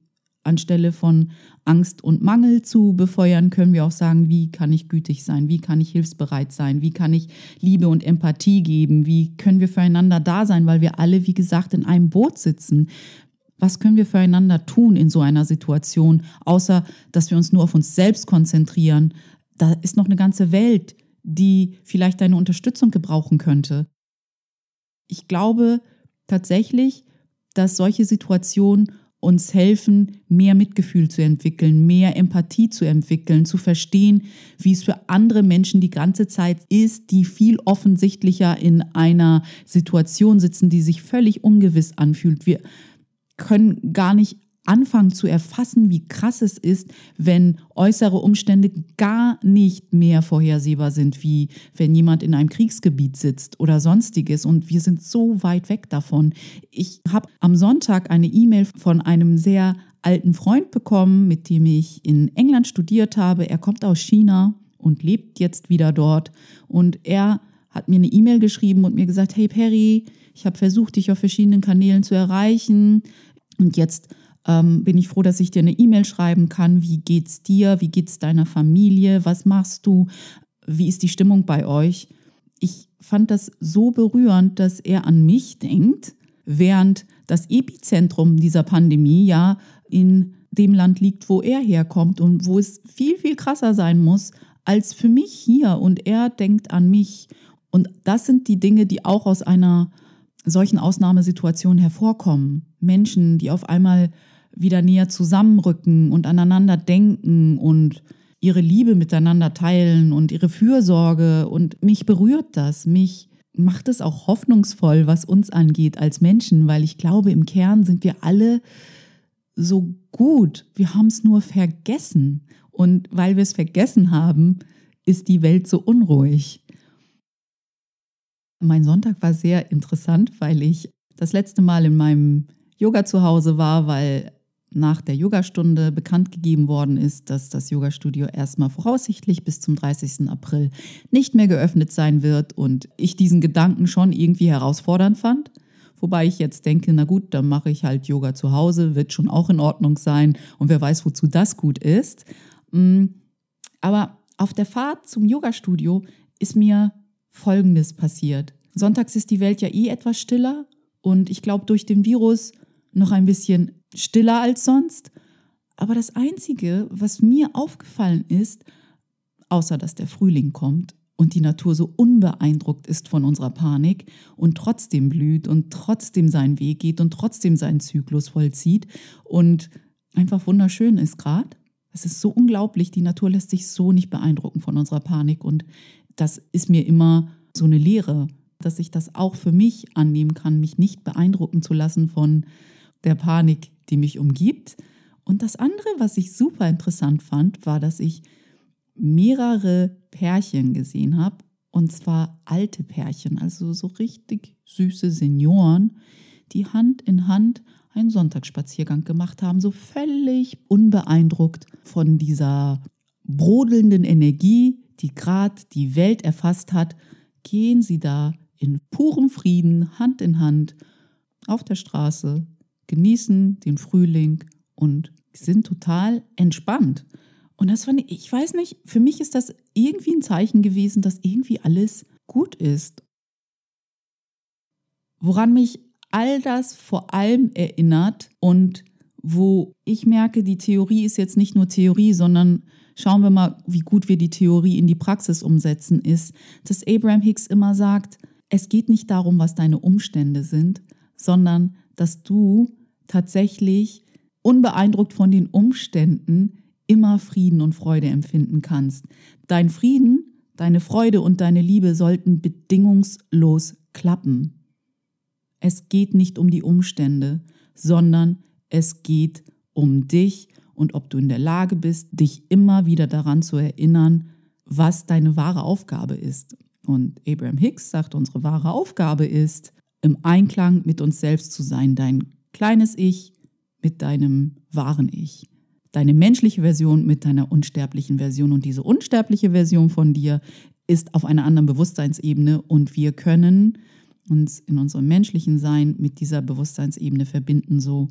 anstelle 0.48 0.92
von 0.92 1.30
Angst 1.64 2.02
und 2.02 2.22
Mangel 2.22 2.62
zu 2.62 2.94
befeuern, 2.94 3.50
können 3.50 3.72
wir 3.72 3.84
auch 3.84 3.92
sagen, 3.92 4.28
wie 4.28 4.50
kann 4.50 4.72
ich 4.72 4.88
gütig 4.88 5.24
sein, 5.24 5.48
wie 5.48 5.58
kann 5.58 5.80
ich 5.80 5.90
hilfsbereit 5.90 6.52
sein, 6.52 6.82
wie 6.82 6.90
kann 6.90 7.12
ich 7.12 7.28
Liebe 7.60 7.88
und 7.88 8.02
Empathie 8.02 8.62
geben, 8.62 9.06
wie 9.06 9.36
können 9.36 9.60
wir 9.60 9.68
füreinander 9.68 10.18
da 10.18 10.46
sein, 10.46 10.66
weil 10.66 10.80
wir 10.80 10.98
alle, 10.98 11.26
wie 11.26 11.34
gesagt, 11.34 11.74
in 11.74 11.84
einem 11.84 12.10
Boot 12.10 12.38
sitzen. 12.38 12.88
Was 13.58 13.78
können 13.78 13.96
wir 13.96 14.06
füreinander 14.06 14.66
tun 14.66 14.96
in 14.96 15.10
so 15.10 15.20
einer 15.20 15.44
Situation, 15.44 16.22
außer 16.44 16.84
dass 17.12 17.30
wir 17.30 17.36
uns 17.36 17.52
nur 17.52 17.62
auf 17.62 17.74
uns 17.74 17.94
selbst 17.94 18.26
konzentrieren? 18.26 19.14
Da 19.56 19.72
ist 19.82 19.96
noch 19.96 20.06
eine 20.06 20.16
ganze 20.16 20.52
Welt, 20.52 20.96
die 21.22 21.76
vielleicht 21.84 22.20
deine 22.20 22.36
Unterstützung 22.36 22.90
gebrauchen 22.90 23.38
könnte 23.38 23.86
ich 25.08 25.26
glaube 25.26 25.80
tatsächlich, 26.26 27.04
dass 27.54 27.76
solche 27.76 28.04
Situationen 28.04 28.92
uns 29.20 29.52
helfen, 29.52 30.18
mehr 30.28 30.54
Mitgefühl 30.54 31.08
zu 31.08 31.22
entwickeln, 31.22 31.86
mehr 31.86 32.16
Empathie 32.16 32.70
zu 32.70 32.84
entwickeln, 32.84 33.44
zu 33.44 33.56
verstehen, 33.56 34.24
wie 34.58 34.72
es 34.72 34.84
für 34.84 35.08
andere 35.08 35.42
Menschen 35.42 35.80
die 35.80 35.90
ganze 35.90 36.28
Zeit 36.28 36.58
ist, 36.68 37.10
die 37.10 37.24
viel 37.24 37.58
offensichtlicher 37.64 38.58
in 38.58 38.82
einer 38.94 39.42
Situation 39.64 40.38
sitzen, 40.38 40.70
die 40.70 40.82
sich 40.82 41.02
völlig 41.02 41.42
ungewiss 41.42 41.92
anfühlt. 41.96 42.46
Wir 42.46 42.60
können 43.36 43.92
gar 43.92 44.14
nicht 44.14 44.36
anfangen 44.68 45.10
zu 45.10 45.26
erfassen, 45.26 45.90
wie 45.90 46.06
krass 46.06 46.42
es 46.42 46.58
ist, 46.58 46.90
wenn 47.16 47.56
äußere 47.74 48.18
Umstände 48.18 48.70
gar 48.96 49.38
nicht 49.42 49.92
mehr 49.94 50.20
vorhersehbar 50.20 50.90
sind, 50.90 51.22
wie 51.22 51.48
wenn 51.74 51.94
jemand 51.94 52.22
in 52.22 52.34
einem 52.34 52.50
Kriegsgebiet 52.50 53.16
sitzt 53.16 53.58
oder 53.58 53.80
sonstiges. 53.80 54.44
Und 54.44 54.68
wir 54.68 54.80
sind 54.80 55.02
so 55.02 55.42
weit 55.42 55.70
weg 55.70 55.88
davon. 55.88 56.34
Ich 56.70 57.00
habe 57.10 57.28
am 57.40 57.56
Sonntag 57.56 58.10
eine 58.10 58.26
E-Mail 58.26 58.66
von 58.66 59.00
einem 59.00 59.38
sehr 59.38 59.74
alten 60.02 60.34
Freund 60.34 60.70
bekommen, 60.70 61.26
mit 61.26 61.48
dem 61.48 61.64
ich 61.64 62.04
in 62.04 62.36
England 62.36 62.68
studiert 62.68 63.16
habe. 63.16 63.48
Er 63.48 63.58
kommt 63.58 63.84
aus 63.84 63.98
China 63.98 64.54
und 64.76 65.02
lebt 65.02 65.40
jetzt 65.40 65.70
wieder 65.70 65.92
dort. 65.92 66.30
Und 66.68 66.98
er 67.04 67.40
hat 67.70 67.88
mir 67.88 67.96
eine 67.96 68.06
E-Mail 68.06 68.38
geschrieben 68.38 68.84
und 68.84 68.94
mir 68.94 69.06
gesagt, 69.06 69.34
hey 69.34 69.48
Perry, 69.48 70.04
ich 70.34 70.44
habe 70.44 70.58
versucht, 70.58 70.96
dich 70.96 71.10
auf 71.10 71.18
verschiedenen 71.18 71.62
Kanälen 71.62 72.02
zu 72.02 72.14
erreichen. 72.14 73.02
Und 73.58 73.76
jetzt 73.76 74.08
ähm, 74.46 74.84
bin 74.84 74.98
ich 74.98 75.08
froh, 75.08 75.22
dass 75.22 75.40
ich 75.40 75.50
dir 75.50 75.60
eine 75.60 75.78
E-Mail 75.78 76.04
schreiben 76.04 76.48
kann. 76.48 76.82
Wie 76.82 76.98
geht's 76.98 77.42
dir? 77.42 77.80
Wie 77.80 77.88
geht's 77.88 78.18
deiner 78.18 78.46
Familie? 78.46 79.24
Was 79.24 79.44
machst 79.44 79.86
du? 79.86 80.06
Wie 80.66 80.88
ist 80.88 81.02
die 81.02 81.08
Stimmung 81.08 81.44
bei 81.44 81.66
euch? 81.66 82.08
Ich 82.60 82.88
fand 83.00 83.30
das 83.30 83.50
so 83.60 83.90
berührend, 83.90 84.58
dass 84.58 84.80
er 84.80 85.06
an 85.06 85.24
mich 85.24 85.58
denkt, 85.58 86.14
während 86.44 87.06
das 87.26 87.50
Epizentrum 87.50 88.36
dieser 88.36 88.62
Pandemie 88.62 89.26
ja 89.26 89.58
in 89.88 90.34
dem 90.50 90.74
Land 90.74 91.00
liegt, 91.00 91.28
wo 91.28 91.42
er 91.42 91.60
herkommt 91.60 92.20
und 92.20 92.46
wo 92.46 92.58
es 92.58 92.80
viel, 92.86 93.16
viel 93.18 93.36
krasser 93.36 93.74
sein 93.74 94.02
muss 94.02 94.32
als 94.64 94.92
für 94.92 95.08
mich 95.08 95.32
hier. 95.32 95.78
Und 95.78 96.06
er 96.06 96.30
denkt 96.30 96.70
an 96.70 96.90
mich. 96.90 97.28
Und 97.70 97.88
das 98.04 98.26
sind 98.26 98.48
die 98.48 98.58
Dinge, 98.58 98.86
die 98.86 99.04
auch 99.04 99.26
aus 99.26 99.42
einer 99.42 99.90
solchen 100.44 100.78
Ausnahmesituation 100.78 101.78
hervorkommen. 101.78 102.66
Menschen, 102.80 103.38
die 103.38 103.50
auf 103.50 103.68
einmal 103.68 104.10
wieder 104.60 104.82
näher 104.82 105.08
zusammenrücken 105.08 106.10
und 106.12 106.26
aneinander 106.26 106.76
denken 106.76 107.58
und 107.58 108.02
ihre 108.40 108.60
Liebe 108.60 108.94
miteinander 108.94 109.54
teilen 109.54 110.12
und 110.12 110.32
ihre 110.32 110.48
Fürsorge. 110.48 111.48
Und 111.48 111.82
mich 111.82 112.06
berührt 112.06 112.56
das, 112.56 112.86
mich 112.86 113.28
macht 113.56 113.88
es 113.88 114.00
auch 114.00 114.26
hoffnungsvoll, 114.26 115.06
was 115.06 115.24
uns 115.24 115.50
angeht 115.50 115.98
als 115.98 116.20
Menschen, 116.20 116.68
weil 116.68 116.84
ich 116.84 116.98
glaube, 116.98 117.30
im 117.30 117.44
Kern 117.46 117.84
sind 117.84 118.04
wir 118.04 118.16
alle 118.20 118.60
so 119.56 119.94
gut. 120.12 120.66
Wir 120.74 120.94
haben 120.94 121.08
es 121.08 121.24
nur 121.24 121.40
vergessen. 121.40 122.46
Und 122.70 123.08
weil 123.10 123.34
wir 123.34 123.42
es 123.42 123.54
vergessen 123.54 124.12
haben, 124.12 124.60
ist 125.04 125.26
die 125.26 125.42
Welt 125.42 125.66
so 125.66 125.80
unruhig. 125.80 126.64
Mein 128.60 128.84
Sonntag 128.84 129.20
war 129.20 129.34
sehr 129.34 129.72
interessant, 129.72 130.32
weil 130.40 130.62
ich 130.62 130.90
das 131.16 131.32
letzte 131.32 131.62
Mal 131.62 131.84
in 131.86 131.96
meinem 131.96 132.46
Yoga 132.76 133.04
zu 133.04 133.22
Hause 133.22 133.58
war, 133.58 133.88
weil 133.88 134.32
nach 134.70 135.00
der 135.00 135.16
Yogastunde 135.16 135.92
bekannt 135.92 136.30
gegeben 136.30 136.68
worden 136.68 136.96
ist, 136.96 137.30
dass 137.30 137.48
das 137.48 137.70
Yogastudio 137.70 138.26
erstmal 138.26 138.70
voraussichtlich 138.70 139.44
bis 139.44 139.60
zum 139.60 139.76
30. 139.76 140.28
April 140.28 140.70
nicht 141.10 141.34
mehr 141.34 141.48
geöffnet 141.48 141.90
sein 141.90 142.22
wird 142.22 142.56
und 142.56 142.88
ich 142.96 143.16
diesen 143.16 143.40
Gedanken 143.40 143.86
schon 143.86 144.12
irgendwie 144.12 144.50
herausfordernd 144.50 145.18
fand. 145.18 145.50
Wobei 146.00 146.26
ich 146.26 146.38
jetzt 146.38 146.66
denke, 146.66 146.92
na 146.92 147.04
gut, 147.04 147.34
dann 147.34 147.48
mache 147.48 147.70
ich 147.70 147.84
halt 147.84 148.06
Yoga 148.06 148.34
zu 148.34 148.52
Hause, 148.52 148.94
wird 148.94 149.12
schon 149.12 149.28
auch 149.28 149.50
in 149.50 149.58
Ordnung 149.58 149.96
sein 149.96 150.36
und 150.58 150.68
wer 150.68 150.80
weiß, 150.80 151.04
wozu 151.04 151.26
das 151.26 151.56
gut 151.56 151.78
ist. 151.78 152.24
Mm, 152.70 153.06
aber 153.80 154.18
auf 154.36 154.52
der 154.52 154.66
Fahrt 154.66 155.08
zum 155.08 155.24
Yogastudio 155.24 156.04
ist 156.38 156.54
mir 156.54 156.92
Folgendes 157.30 157.92
passiert. 157.92 158.54
Sonntags 158.74 159.16
ist 159.16 159.30
die 159.30 159.40
Welt 159.40 159.60
ja 159.60 159.68
eh 159.68 159.88
etwas 159.88 160.20
stiller 160.20 160.66
und 161.00 161.30
ich 161.30 161.42
glaube 161.42 161.66
durch 161.66 161.86
den 161.86 162.04
Virus 162.04 162.52
noch 162.98 163.12
ein 163.12 163.24
bisschen 163.24 163.72
stiller 163.94 164.40
als 164.40 164.64
sonst. 164.64 165.10
Aber 165.76 165.94
das 165.94 166.14
Einzige, 166.16 166.86
was 166.90 167.22
mir 167.22 167.50
aufgefallen 167.54 168.24
ist, 168.28 168.64
außer 169.48 169.78
dass 169.78 169.94
der 169.94 170.06
Frühling 170.06 170.52
kommt 170.52 170.94
und 171.16 171.34
die 171.34 171.40
Natur 171.40 171.74
so 171.74 171.92
unbeeindruckt 171.96 172.86
ist 172.86 173.08
von 173.08 173.24
unserer 173.24 173.50
Panik 173.50 174.10
und 174.36 174.56
trotzdem 174.56 175.08
blüht 175.08 175.48
und 175.48 175.72
trotzdem 175.72 176.28
seinen 176.28 176.60
Weg 176.60 176.80
geht 176.80 177.00
und 177.00 177.12
trotzdem 177.12 177.56
seinen 177.56 177.80
Zyklus 177.80 178.28
vollzieht 178.28 178.86
und 179.24 179.70
einfach 180.14 180.46
wunderschön 180.46 180.96
ist 180.96 181.18
gerade. 181.18 181.50
Es 181.92 182.04
ist 182.04 182.20
so 182.20 182.30
unglaublich, 182.30 182.90
die 182.90 183.02
Natur 183.02 183.30
lässt 183.30 183.50
sich 183.50 183.66
so 183.66 183.92
nicht 183.92 184.10
beeindrucken 184.10 184.60
von 184.60 184.76
unserer 184.76 185.00
Panik 185.00 185.44
und 185.44 185.64
das 186.14 186.42
ist 186.52 186.70
mir 186.70 186.86
immer 186.86 187.28
so 187.56 187.64
eine 187.64 187.78
Lehre, 187.78 188.28
dass 188.60 188.78
ich 188.78 188.90
das 188.90 189.14
auch 189.14 189.34
für 189.34 189.52
mich 189.52 189.96
annehmen 189.96 190.34
kann, 190.34 190.60
mich 190.60 190.78
nicht 190.78 191.04
beeindrucken 191.04 191.62
zu 191.62 191.74
lassen 191.74 192.08
von 192.08 192.46
der 193.04 193.14
Panik, 193.14 193.70
die 193.88 193.96
mich 193.96 194.18
umgibt. 194.18 194.76
Und 195.24 195.42
das 195.42 195.56
andere, 195.56 195.88
was 195.98 196.16
ich 196.16 196.32
super 196.32 196.68
interessant 196.68 197.22
fand, 197.22 197.64
war, 197.66 197.80
dass 197.80 198.00
ich 198.00 198.22
mehrere 198.94 199.96
Pärchen 200.10 200.74
gesehen 200.74 201.16
habe, 201.16 201.36
und 201.70 201.92
zwar 201.92 202.40
alte 202.44 202.82
Pärchen, 202.82 203.38
also 203.38 203.72
so 203.72 203.86
richtig 203.86 204.56
süße 204.64 205.10
Senioren, 205.10 205.98
die 206.52 206.66
Hand 206.66 207.02
in 207.02 207.28
Hand 207.28 207.62
einen 207.90 208.10
Sonntagsspaziergang 208.10 209.04
gemacht 209.04 209.42
haben, 209.42 209.60
so 209.60 209.70
völlig 209.70 210.58
unbeeindruckt 210.68 211.66
von 211.82 212.18
dieser 212.18 212.82
brodelnden 213.24 214.04
Energie, 214.04 214.82
die 215.00 215.14
gerade 215.14 215.62
die 215.72 215.94
Welt 215.94 216.22
erfasst 216.22 216.72
hat, 216.72 216.96
gehen 217.42 217.82
sie 217.82 217.98
da 217.98 218.32
in 218.56 218.80
purem 218.90 219.30
Frieden, 219.30 219.98
Hand 219.98 220.20
in 220.20 220.38
Hand, 220.40 220.74
auf 221.46 221.64
der 221.64 221.76
Straße, 221.76 222.46
genießen 222.88 223.60
den 223.60 223.78
Frühling 223.78 224.44
und 224.74 225.12
sind 225.32 225.66
total 225.66 226.24
entspannt. 226.36 227.06
Und 227.56 227.70
das 227.70 227.84
fand 227.84 228.00
ich, 228.00 228.10
ich 228.10 228.32
weiß 228.32 228.54
nicht, 228.54 228.76
für 228.84 229.00
mich 229.00 229.20
ist 229.20 229.34
das 229.34 229.54
irgendwie 229.74 230.14
ein 230.14 230.22
Zeichen 230.22 230.62
gewesen, 230.62 231.02
dass 231.02 231.20
irgendwie 231.22 231.60
alles 231.60 232.06
gut 232.26 232.54
ist. 232.56 233.02
Woran 235.20 235.52
mich 235.52 235.80
all 236.10 236.40
das 236.40 236.74
vor 236.74 237.12
allem 237.12 237.50
erinnert 237.54 238.30
und 238.40 238.84
wo 239.22 239.72
ich 239.84 240.06
merke, 240.06 240.44
die 240.44 240.58
Theorie 240.58 241.04
ist 241.04 241.18
jetzt 241.18 241.36
nicht 241.36 241.54
nur 241.56 241.68
Theorie, 241.68 242.12
sondern 242.12 242.62
schauen 242.94 243.22
wir 243.22 243.30
mal, 243.30 243.58
wie 243.66 243.80
gut 243.80 244.08
wir 244.08 244.16
die 244.16 244.30
Theorie 244.30 244.78
in 244.78 244.86
die 244.86 244.94
Praxis 244.94 245.42
umsetzen, 245.42 246.00
ist, 246.00 246.32
dass 246.64 246.86
Abraham 246.86 247.22
Hicks 247.22 247.46
immer 247.46 247.74
sagt, 247.74 248.18
es 248.48 248.68
geht 248.68 248.88
nicht 248.88 249.10
darum, 249.10 249.38
was 249.38 249.54
deine 249.54 249.78
Umstände 249.78 250.44
sind, 250.44 250.82
sondern 251.16 251.76
dass 251.96 252.22
du 252.22 252.77
tatsächlich 253.08 254.04
unbeeindruckt 254.42 255.12
von 255.12 255.30
den 255.30 255.48
Umständen 255.48 256.58
immer 256.86 257.18
Frieden 257.18 257.60
und 257.60 257.74
Freude 257.74 258.06
empfinden 258.06 258.62
kannst. 258.62 259.04
Dein 259.46 259.68
Frieden, 259.68 260.42
deine 260.56 260.80
Freude 260.80 261.20
und 261.20 261.40
deine 261.40 261.60
Liebe 261.60 261.94
sollten 261.94 262.40
bedingungslos 262.40 263.76
klappen. 263.92 264.64
Es 265.60 265.88
geht 265.88 266.14
nicht 266.14 266.38
um 266.38 266.50
die 266.50 266.62
Umstände, 266.62 267.40
sondern 267.74 268.38
es 268.68 269.02
geht 269.02 269.44
um 269.72 270.08
dich 270.08 270.48
und 270.74 270.94
ob 270.94 271.10
du 271.10 271.18
in 271.18 271.28
der 271.28 271.38
Lage 271.38 271.76
bist, 271.76 272.08
dich 272.12 272.50
immer 272.50 272.86
wieder 272.86 273.06
daran 273.06 273.42
zu 273.42 273.56
erinnern, 273.56 274.30
was 274.64 275.06
deine 275.06 275.36
wahre 275.36 275.62
Aufgabe 275.62 276.14
ist. 276.14 276.56
Und 276.86 277.20
Abraham 277.26 277.58
Hicks 277.58 277.90
sagt, 277.90 278.14
unsere 278.14 278.42
wahre 278.42 278.70
Aufgabe 278.70 279.26
ist, 279.26 279.72
im 280.00 280.18
Einklang 280.22 280.82
mit 280.84 281.00
uns 281.00 281.20
selbst 281.20 281.52
zu 281.52 281.62
sein, 281.62 281.94
dein 281.94 282.37
kleines 282.52 282.96
Ich 282.96 283.32
mit 283.82 284.02
deinem 284.02 284.56
wahren 284.70 285.08
Ich, 285.10 285.48
deine 285.92 286.14
menschliche 286.14 286.62
Version 286.62 287.06
mit 287.06 287.24
deiner 287.24 287.50
unsterblichen 287.50 288.18
Version. 288.18 288.52
Und 288.52 288.64
diese 288.64 288.82
unsterbliche 288.82 289.50
Version 289.50 289.90
von 289.90 290.14
dir 290.14 290.40
ist 290.86 291.14
auf 291.14 291.24
einer 291.24 291.44
anderen 291.44 291.66
Bewusstseinsebene 291.66 292.62
und 292.62 292.96
wir 292.96 293.12
können 293.12 293.78
uns 294.28 294.58
in 294.60 294.78
unserem 294.78 295.06
menschlichen 295.06 295.58
Sein 295.58 295.94
mit 295.98 296.20
dieser 296.20 296.42
Bewusstseinsebene 296.42 297.26
verbinden, 297.26 297.80
so 297.80 298.08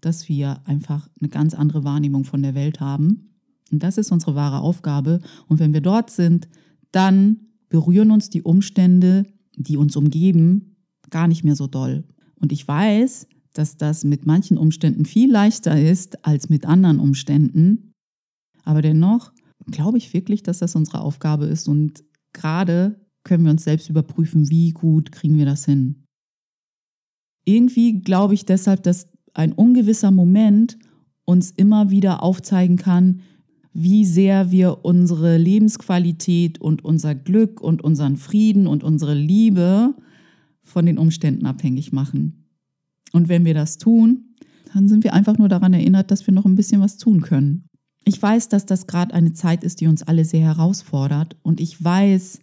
dass 0.00 0.28
wir 0.28 0.62
einfach 0.64 1.08
eine 1.20 1.28
ganz 1.28 1.54
andere 1.54 1.84
Wahrnehmung 1.84 2.24
von 2.24 2.42
der 2.42 2.54
Welt 2.54 2.80
haben. 2.80 3.30
Und 3.70 3.82
das 3.82 3.98
ist 3.98 4.10
unsere 4.10 4.34
wahre 4.34 4.60
Aufgabe. 4.60 5.20
Und 5.46 5.58
wenn 5.58 5.72
wir 5.72 5.80
dort 5.80 6.10
sind, 6.10 6.48
dann 6.92 7.40
berühren 7.68 8.10
uns 8.10 8.30
die 8.30 8.42
Umstände, 8.42 9.26
die 9.56 9.76
uns 9.76 9.94
umgeben, 9.96 10.76
gar 11.10 11.28
nicht 11.28 11.44
mehr 11.44 11.56
so 11.56 11.66
doll. 11.66 12.04
Und 12.36 12.52
ich 12.52 12.66
weiß, 12.66 13.26
dass 13.54 13.76
das 13.76 14.04
mit 14.04 14.26
manchen 14.26 14.58
Umständen 14.58 15.04
viel 15.04 15.30
leichter 15.30 15.80
ist 15.80 16.24
als 16.24 16.48
mit 16.48 16.66
anderen 16.66 17.00
Umständen. 17.00 17.92
Aber 18.64 18.82
dennoch 18.82 19.32
glaube 19.66 19.98
ich 19.98 20.12
wirklich, 20.12 20.42
dass 20.42 20.58
das 20.58 20.76
unsere 20.76 21.00
Aufgabe 21.00 21.46
ist. 21.46 21.68
Und 21.68 22.04
gerade 22.32 23.00
können 23.24 23.44
wir 23.44 23.50
uns 23.50 23.64
selbst 23.64 23.90
überprüfen, 23.90 24.50
wie 24.50 24.70
gut 24.70 25.12
kriegen 25.12 25.36
wir 25.38 25.46
das 25.46 25.64
hin. 25.64 26.04
Irgendwie 27.44 28.00
glaube 28.00 28.34
ich 28.34 28.44
deshalb, 28.44 28.82
dass 28.82 29.08
ein 29.34 29.52
ungewisser 29.52 30.10
Moment 30.10 30.78
uns 31.24 31.50
immer 31.50 31.90
wieder 31.90 32.22
aufzeigen 32.22 32.76
kann, 32.76 33.20
wie 33.72 34.04
sehr 34.04 34.50
wir 34.50 34.84
unsere 34.84 35.36
Lebensqualität 35.36 36.60
und 36.60 36.84
unser 36.84 37.14
Glück 37.14 37.60
und 37.60 37.82
unseren 37.82 38.16
Frieden 38.16 38.66
und 38.66 38.82
unsere 38.82 39.14
Liebe 39.14 39.94
von 40.62 40.86
den 40.86 40.98
Umständen 40.98 41.46
abhängig 41.46 41.92
machen. 41.92 42.49
Und 43.12 43.28
wenn 43.28 43.44
wir 43.44 43.54
das 43.54 43.78
tun, 43.78 44.34
dann 44.72 44.88
sind 44.88 45.04
wir 45.04 45.14
einfach 45.14 45.38
nur 45.38 45.48
daran 45.48 45.74
erinnert, 45.74 46.10
dass 46.10 46.26
wir 46.26 46.34
noch 46.34 46.44
ein 46.44 46.54
bisschen 46.54 46.80
was 46.80 46.96
tun 46.96 47.20
können. 47.20 47.66
Ich 48.04 48.20
weiß, 48.20 48.48
dass 48.48 48.66
das 48.66 48.86
gerade 48.86 49.14
eine 49.14 49.32
Zeit 49.32 49.64
ist, 49.64 49.80
die 49.80 49.86
uns 49.86 50.02
alle 50.02 50.24
sehr 50.24 50.42
herausfordert. 50.42 51.36
Und 51.42 51.60
ich 51.60 51.82
weiß, 51.82 52.40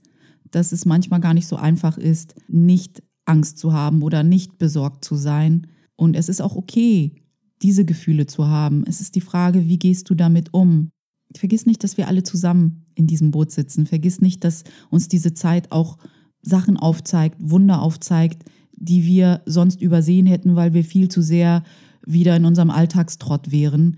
dass 0.52 0.72
es 0.72 0.86
manchmal 0.86 1.20
gar 1.20 1.34
nicht 1.34 1.48
so 1.48 1.56
einfach 1.56 1.98
ist, 1.98 2.36
nicht 2.48 3.04
Angst 3.26 3.58
zu 3.58 3.74
haben 3.74 4.02
oder 4.02 4.24
nicht 4.24 4.58
besorgt 4.58 5.04
zu 5.04 5.16
sein. 5.16 5.68
Und 5.96 6.16
es 6.16 6.30
ist 6.30 6.42
auch 6.42 6.56
okay, 6.56 7.16
diese 7.62 7.86
Gefühle 7.86 8.28
zu 8.28 8.48
haben. 8.48 8.84
Es 8.88 9.02
ist 9.02 9.16
die 9.16 9.22
Frage, 9.22 9.68
wie 9.68 9.80
gehst 9.80 10.10
du 10.10 10.16
damit 10.16 10.54
um? 10.54 10.92
Vergiss 11.36 11.66
nicht, 11.66 11.84
dass 11.84 11.98
wir 11.98 12.08
alle 12.08 12.24
zusammen 12.24 12.86
in 12.96 13.08
diesem 13.08 13.32
Boot 13.32 13.52
sitzen. 13.52 13.86
Vergiss 13.86 14.22
nicht, 14.22 14.44
dass 14.44 14.64
uns 14.90 15.08
diese 15.08 15.34
Zeit 15.34 15.72
auch 15.72 15.98
Sachen 16.42 16.78
aufzeigt, 16.78 17.38
Wunder 17.40 17.82
aufzeigt, 17.82 18.44
die 18.78 19.06
wir 19.06 19.42
sonst 19.46 19.82
übersehen 19.82 20.26
hätten, 20.26 20.56
weil 20.56 20.74
wir 20.74 20.84
viel 20.84 21.10
zu 21.10 21.22
sehr 21.22 21.64
wieder 22.06 22.36
in 22.36 22.46
unserem 22.46 22.70
Alltagstrott 22.70 23.52
wären. 23.52 23.98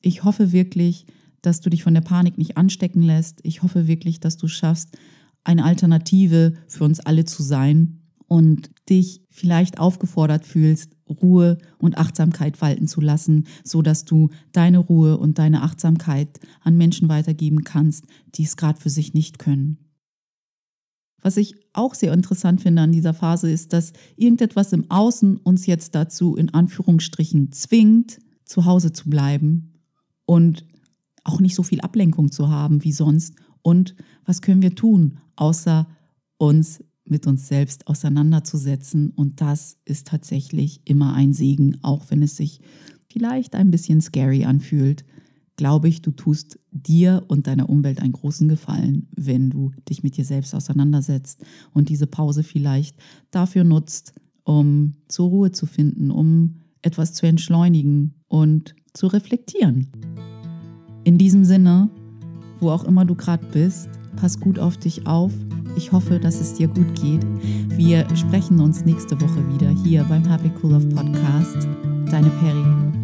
Ich 0.00 0.24
hoffe 0.24 0.52
wirklich, 0.52 1.06
dass 1.42 1.60
du 1.60 1.68
dich 1.68 1.82
von 1.82 1.94
der 1.94 2.00
Panik 2.00 2.38
nicht 2.38 2.56
anstecken 2.56 3.02
lässt. 3.02 3.40
Ich 3.42 3.62
hoffe 3.62 3.86
wirklich, 3.86 4.20
dass 4.20 4.36
du 4.36 4.48
schaffst, 4.48 4.96
eine 5.44 5.64
Alternative 5.64 6.54
für 6.68 6.84
uns 6.84 7.00
alle 7.00 7.24
zu 7.24 7.42
sein 7.42 7.98
und 8.28 8.70
dich 8.88 9.22
vielleicht 9.28 9.78
aufgefordert 9.78 10.46
fühlst, 10.46 10.96
Ruhe 11.08 11.58
und 11.78 11.98
Achtsamkeit 11.98 12.62
walten 12.62 12.86
zu 12.86 13.00
lassen, 13.00 13.46
so 13.64 13.82
dass 13.82 14.04
du 14.04 14.30
deine 14.52 14.78
Ruhe 14.78 15.18
und 15.18 15.38
deine 15.38 15.62
Achtsamkeit 15.62 16.40
an 16.62 16.78
Menschen 16.78 17.08
weitergeben 17.08 17.64
kannst, 17.64 18.06
die 18.34 18.44
es 18.44 18.56
gerade 18.56 18.80
für 18.80 18.88
sich 18.88 19.12
nicht 19.12 19.38
können. 19.38 19.81
Was 21.22 21.36
ich 21.36 21.54
auch 21.72 21.94
sehr 21.94 22.12
interessant 22.12 22.60
finde 22.60 22.82
an 22.82 22.92
dieser 22.92 23.14
Phase 23.14 23.50
ist, 23.50 23.72
dass 23.72 23.92
irgendetwas 24.16 24.72
im 24.72 24.90
Außen 24.90 25.38
uns 25.38 25.66
jetzt 25.66 25.94
dazu 25.94 26.36
in 26.36 26.52
Anführungsstrichen 26.52 27.52
zwingt, 27.52 28.18
zu 28.44 28.66
Hause 28.66 28.92
zu 28.92 29.08
bleiben 29.08 29.80
und 30.26 30.66
auch 31.24 31.40
nicht 31.40 31.54
so 31.54 31.62
viel 31.62 31.80
Ablenkung 31.80 32.32
zu 32.32 32.48
haben 32.48 32.82
wie 32.84 32.92
sonst. 32.92 33.34
Und 33.62 33.94
was 34.26 34.42
können 34.42 34.60
wir 34.60 34.74
tun, 34.74 35.18
außer 35.36 35.86
uns 36.36 36.82
mit 37.04 37.26
uns 37.28 37.46
selbst 37.46 37.86
auseinanderzusetzen? 37.86 39.10
Und 39.10 39.40
das 39.40 39.78
ist 39.84 40.08
tatsächlich 40.08 40.82
immer 40.84 41.14
ein 41.14 41.32
Segen, 41.32 41.78
auch 41.82 42.10
wenn 42.10 42.22
es 42.22 42.36
sich 42.36 42.60
vielleicht 43.08 43.54
ein 43.54 43.70
bisschen 43.70 44.00
scary 44.00 44.44
anfühlt 44.44 45.04
glaube 45.56 45.88
ich, 45.88 46.02
du 46.02 46.10
tust 46.10 46.58
dir 46.70 47.24
und 47.28 47.46
deiner 47.46 47.68
Umwelt 47.68 48.00
einen 48.00 48.12
großen 48.12 48.48
Gefallen, 48.48 49.08
wenn 49.14 49.50
du 49.50 49.72
dich 49.88 50.02
mit 50.02 50.16
dir 50.16 50.24
selbst 50.24 50.54
auseinandersetzt 50.54 51.44
und 51.72 51.88
diese 51.88 52.06
Pause 52.06 52.42
vielleicht 52.42 52.96
dafür 53.30 53.64
nutzt, 53.64 54.14
um 54.44 54.94
zur 55.08 55.28
Ruhe 55.28 55.52
zu 55.52 55.66
finden, 55.66 56.10
um 56.10 56.56
etwas 56.82 57.12
zu 57.12 57.26
entschleunigen 57.26 58.14
und 58.28 58.74
zu 58.92 59.06
reflektieren. 59.06 59.88
In 61.04 61.18
diesem 61.18 61.44
Sinne, 61.44 61.90
wo 62.60 62.70
auch 62.70 62.84
immer 62.84 63.04
du 63.04 63.14
gerade 63.14 63.46
bist, 63.52 63.88
pass 64.16 64.38
gut 64.38 64.58
auf 64.58 64.76
dich 64.76 65.06
auf. 65.06 65.32
Ich 65.76 65.92
hoffe, 65.92 66.18
dass 66.18 66.40
es 66.40 66.54
dir 66.54 66.68
gut 66.68 67.00
geht. 67.00 67.24
Wir 67.76 68.06
sprechen 68.14 68.60
uns 68.60 68.84
nächste 68.84 69.20
Woche 69.20 69.54
wieder 69.54 69.70
hier 69.84 70.04
beim 70.04 70.24
Happy 70.24 70.50
Cool 70.62 70.74
Off 70.74 70.88
Podcast. 70.90 71.68
Deine 72.10 72.30
Perry. 72.30 73.01